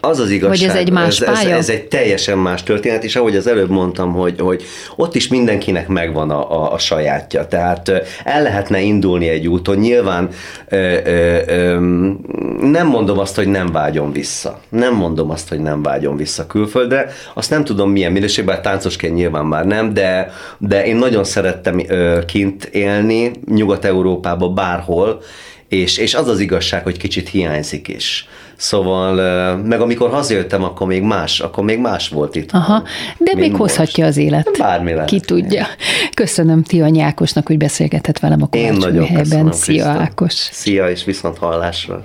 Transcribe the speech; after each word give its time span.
az 0.00 0.18
az 0.18 0.30
igazság. 0.30 0.58
Vagy 0.58 0.68
ez 0.68 0.74
egy 0.74 0.90
más 0.90 1.20
ez, 1.20 1.28
ez, 1.28 1.42
pálya? 1.42 1.56
ez 1.56 1.68
egy 1.68 1.84
teljesen 1.84 2.38
más 2.38 2.62
történet, 2.62 3.04
és 3.04 3.16
ahogy 3.16 3.36
az 3.36 3.46
előbb 3.46 3.70
mondtam, 3.70 4.12
hogy, 4.12 4.40
hogy 4.40 4.64
ott 4.96 5.14
is 5.14 5.28
mindenkinek 5.28 5.88
megvan 5.88 6.30
a, 6.30 6.62
a, 6.62 6.72
a 6.72 6.78
sajátja. 6.78 7.46
Tehát 7.46 7.92
el 8.24 8.42
lehetne 8.42 8.80
indulni 8.80 9.28
egy 9.28 9.48
úton. 9.48 9.76
Nyilván 9.76 10.28
ö, 10.68 10.96
ö, 11.04 11.38
ö, 11.46 11.78
nem 12.60 12.86
mondom 12.86 13.18
azt, 13.18 13.36
hogy 13.36 13.48
nem 13.48 13.72
vágyom 13.72 14.12
vissza. 14.12 14.60
Nem 14.68 14.94
mondom 14.94 15.30
azt, 15.30 15.48
hogy 15.48 15.60
nem 15.60 15.82
vágyom 15.82 16.16
vissza 16.16 16.46
külföldre. 16.46 17.12
Azt 17.34 17.50
nem 17.50 17.64
tudom 17.64 17.90
milyen 17.90 18.12
minőségben, 18.12 18.62
táncosként 18.62 19.14
nyilván 19.14 19.44
már 19.44 19.64
nem, 19.64 19.94
de, 19.94 20.30
de 20.58 20.86
én 20.86 20.96
nagyon 20.96 21.24
szerettem 21.24 21.82
ö, 21.88 22.18
kint 22.26 22.64
élni, 22.64 22.89
Nyugat-Európába, 23.46 24.48
bárhol, 24.48 25.22
és, 25.68 25.98
és 25.98 26.14
az 26.14 26.28
az 26.28 26.40
igazság, 26.40 26.82
hogy 26.82 26.96
kicsit 26.96 27.28
hiányzik 27.28 27.88
is. 27.88 28.28
Szóval, 28.56 29.56
meg 29.56 29.80
amikor 29.80 30.10
hazajöttem, 30.10 30.62
akkor 30.64 30.86
még 30.86 31.02
más, 31.02 31.40
akkor 31.40 31.64
még 31.64 31.78
más 31.78 32.08
volt 32.08 32.34
itt. 32.34 32.50
Aha, 32.52 32.82
de 33.18 33.32
még 33.34 33.50
most. 33.50 33.60
hozhatja 33.60 34.06
az 34.06 34.16
élet. 34.16 34.50
Bármi 34.58 34.92
lehet. 34.92 35.08
Ki 35.08 35.20
tudja. 35.20 35.66
Köszönöm 36.14 36.62
Tihanyi 36.62 37.00
Ákosnak, 37.00 37.46
hogy 37.46 37.56
beszélgetett 37.56 38.18
velem 38.18 38.42
a 38.42 38.48
Én 38.50 38.66
Kovács 38.66 38.80
nagyon 38.84 39.00
műhelyben. 39.00 39.22
köszönöm, 39.22 39.50
Szia 39.52 39.82
Kriszta. 39.84 40.00
Ákos! 40.00 40.32
Szia, 40.32 40.90
és 40.90 41.04
viszont 41.04 41.38
hallásra. 41.38 42.02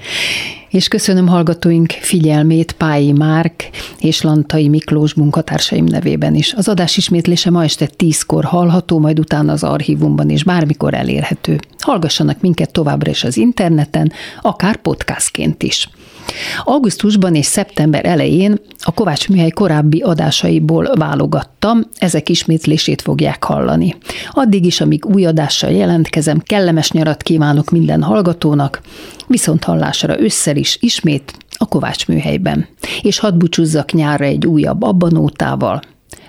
És 0.76 0.88
köszönöm 0.88 1.28
hallgatóink 1.28 1.91
figyelmét 1.91 2.71
Pályi 2.71 3.11
Márk 3.11 3.69
és 3.99 4.21
Lantai 4.21 4.67
Miklós 4.67 5.13
munkatársaim 5.13 5.86
nevében 5.86 6.36
is. 6.36 6.53
Az 6.53 6.67
adás 6.67 6.97
ismétlése 6.97 7.49
ma 7.49 7.63
este 7.63 7.89
10-kor 7.97 8.43
hallható, 8.43 8.99
majd 8.99 9.19
utána 9.19 9.51
az 9.51 9.63
archívumban 9.63 10.30
is 10.30 10.43
bármikor 10.43 10.93
elérhető. 10.93 11.59
Hallgassanak 11.80 12.41
minket 12.41 12.71
továbbra 12.71 13.11
is 13.11 13.23
az 13.23 13.38
interneten, 13.38 14.11
akár 14.41 14.76
podcastként 14.76 15.63
is. 15.63 15.89
Augusztusban 16.63 17.36
és 17.36 17.45
szeptember 17.45 18.05
elején 18.05 18.59
a 18.80 18.91
Kovács 18.91 19.30
Műhely 19.30 19.49
korábbi 19.49 20.01
adásaiból 20.01 20.91
válogattam, 20.95 21.82
ezek 21.97 22.30
ismétlését 22.30 23.01
fogják 23.01 23.43
hallani. 23.43 23.95
Addig 24.32 24.65
is, 24.65 24.82
amíg 24.82 25.05
új 25.05 25.26
adással 25.26 25.71
jelentkezem, 25.71 26.39
kellemes 26.39 26.91
nyarat 26.91 27.23
kívánok 27.23 27.69
minden 27.69 28.03
hallgatónak, 28.03 28.82
viszont 29.28 29.63
hallásra 29.63 30.19
ősszel 30.19 30.55
is 30.55 30.78
ismét 30.82 31.34
a 31.57 31.65
Kovács 31.65 32.07
Műhelyben. 32.07 32.67
És 33.01 33.19
hadd 33.19 33.38
búcsúzzak 33.38 33.91
nyárra 33.91 34.26
egy 34.26 34.45
újabb 34.45 34.84
abbanótával. 34.84 35.82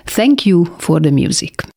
Thank 0.03 0.45
you 0.45 0.63
for 0.77 1.01
the 1.01 1.11
music. 1.11 1.76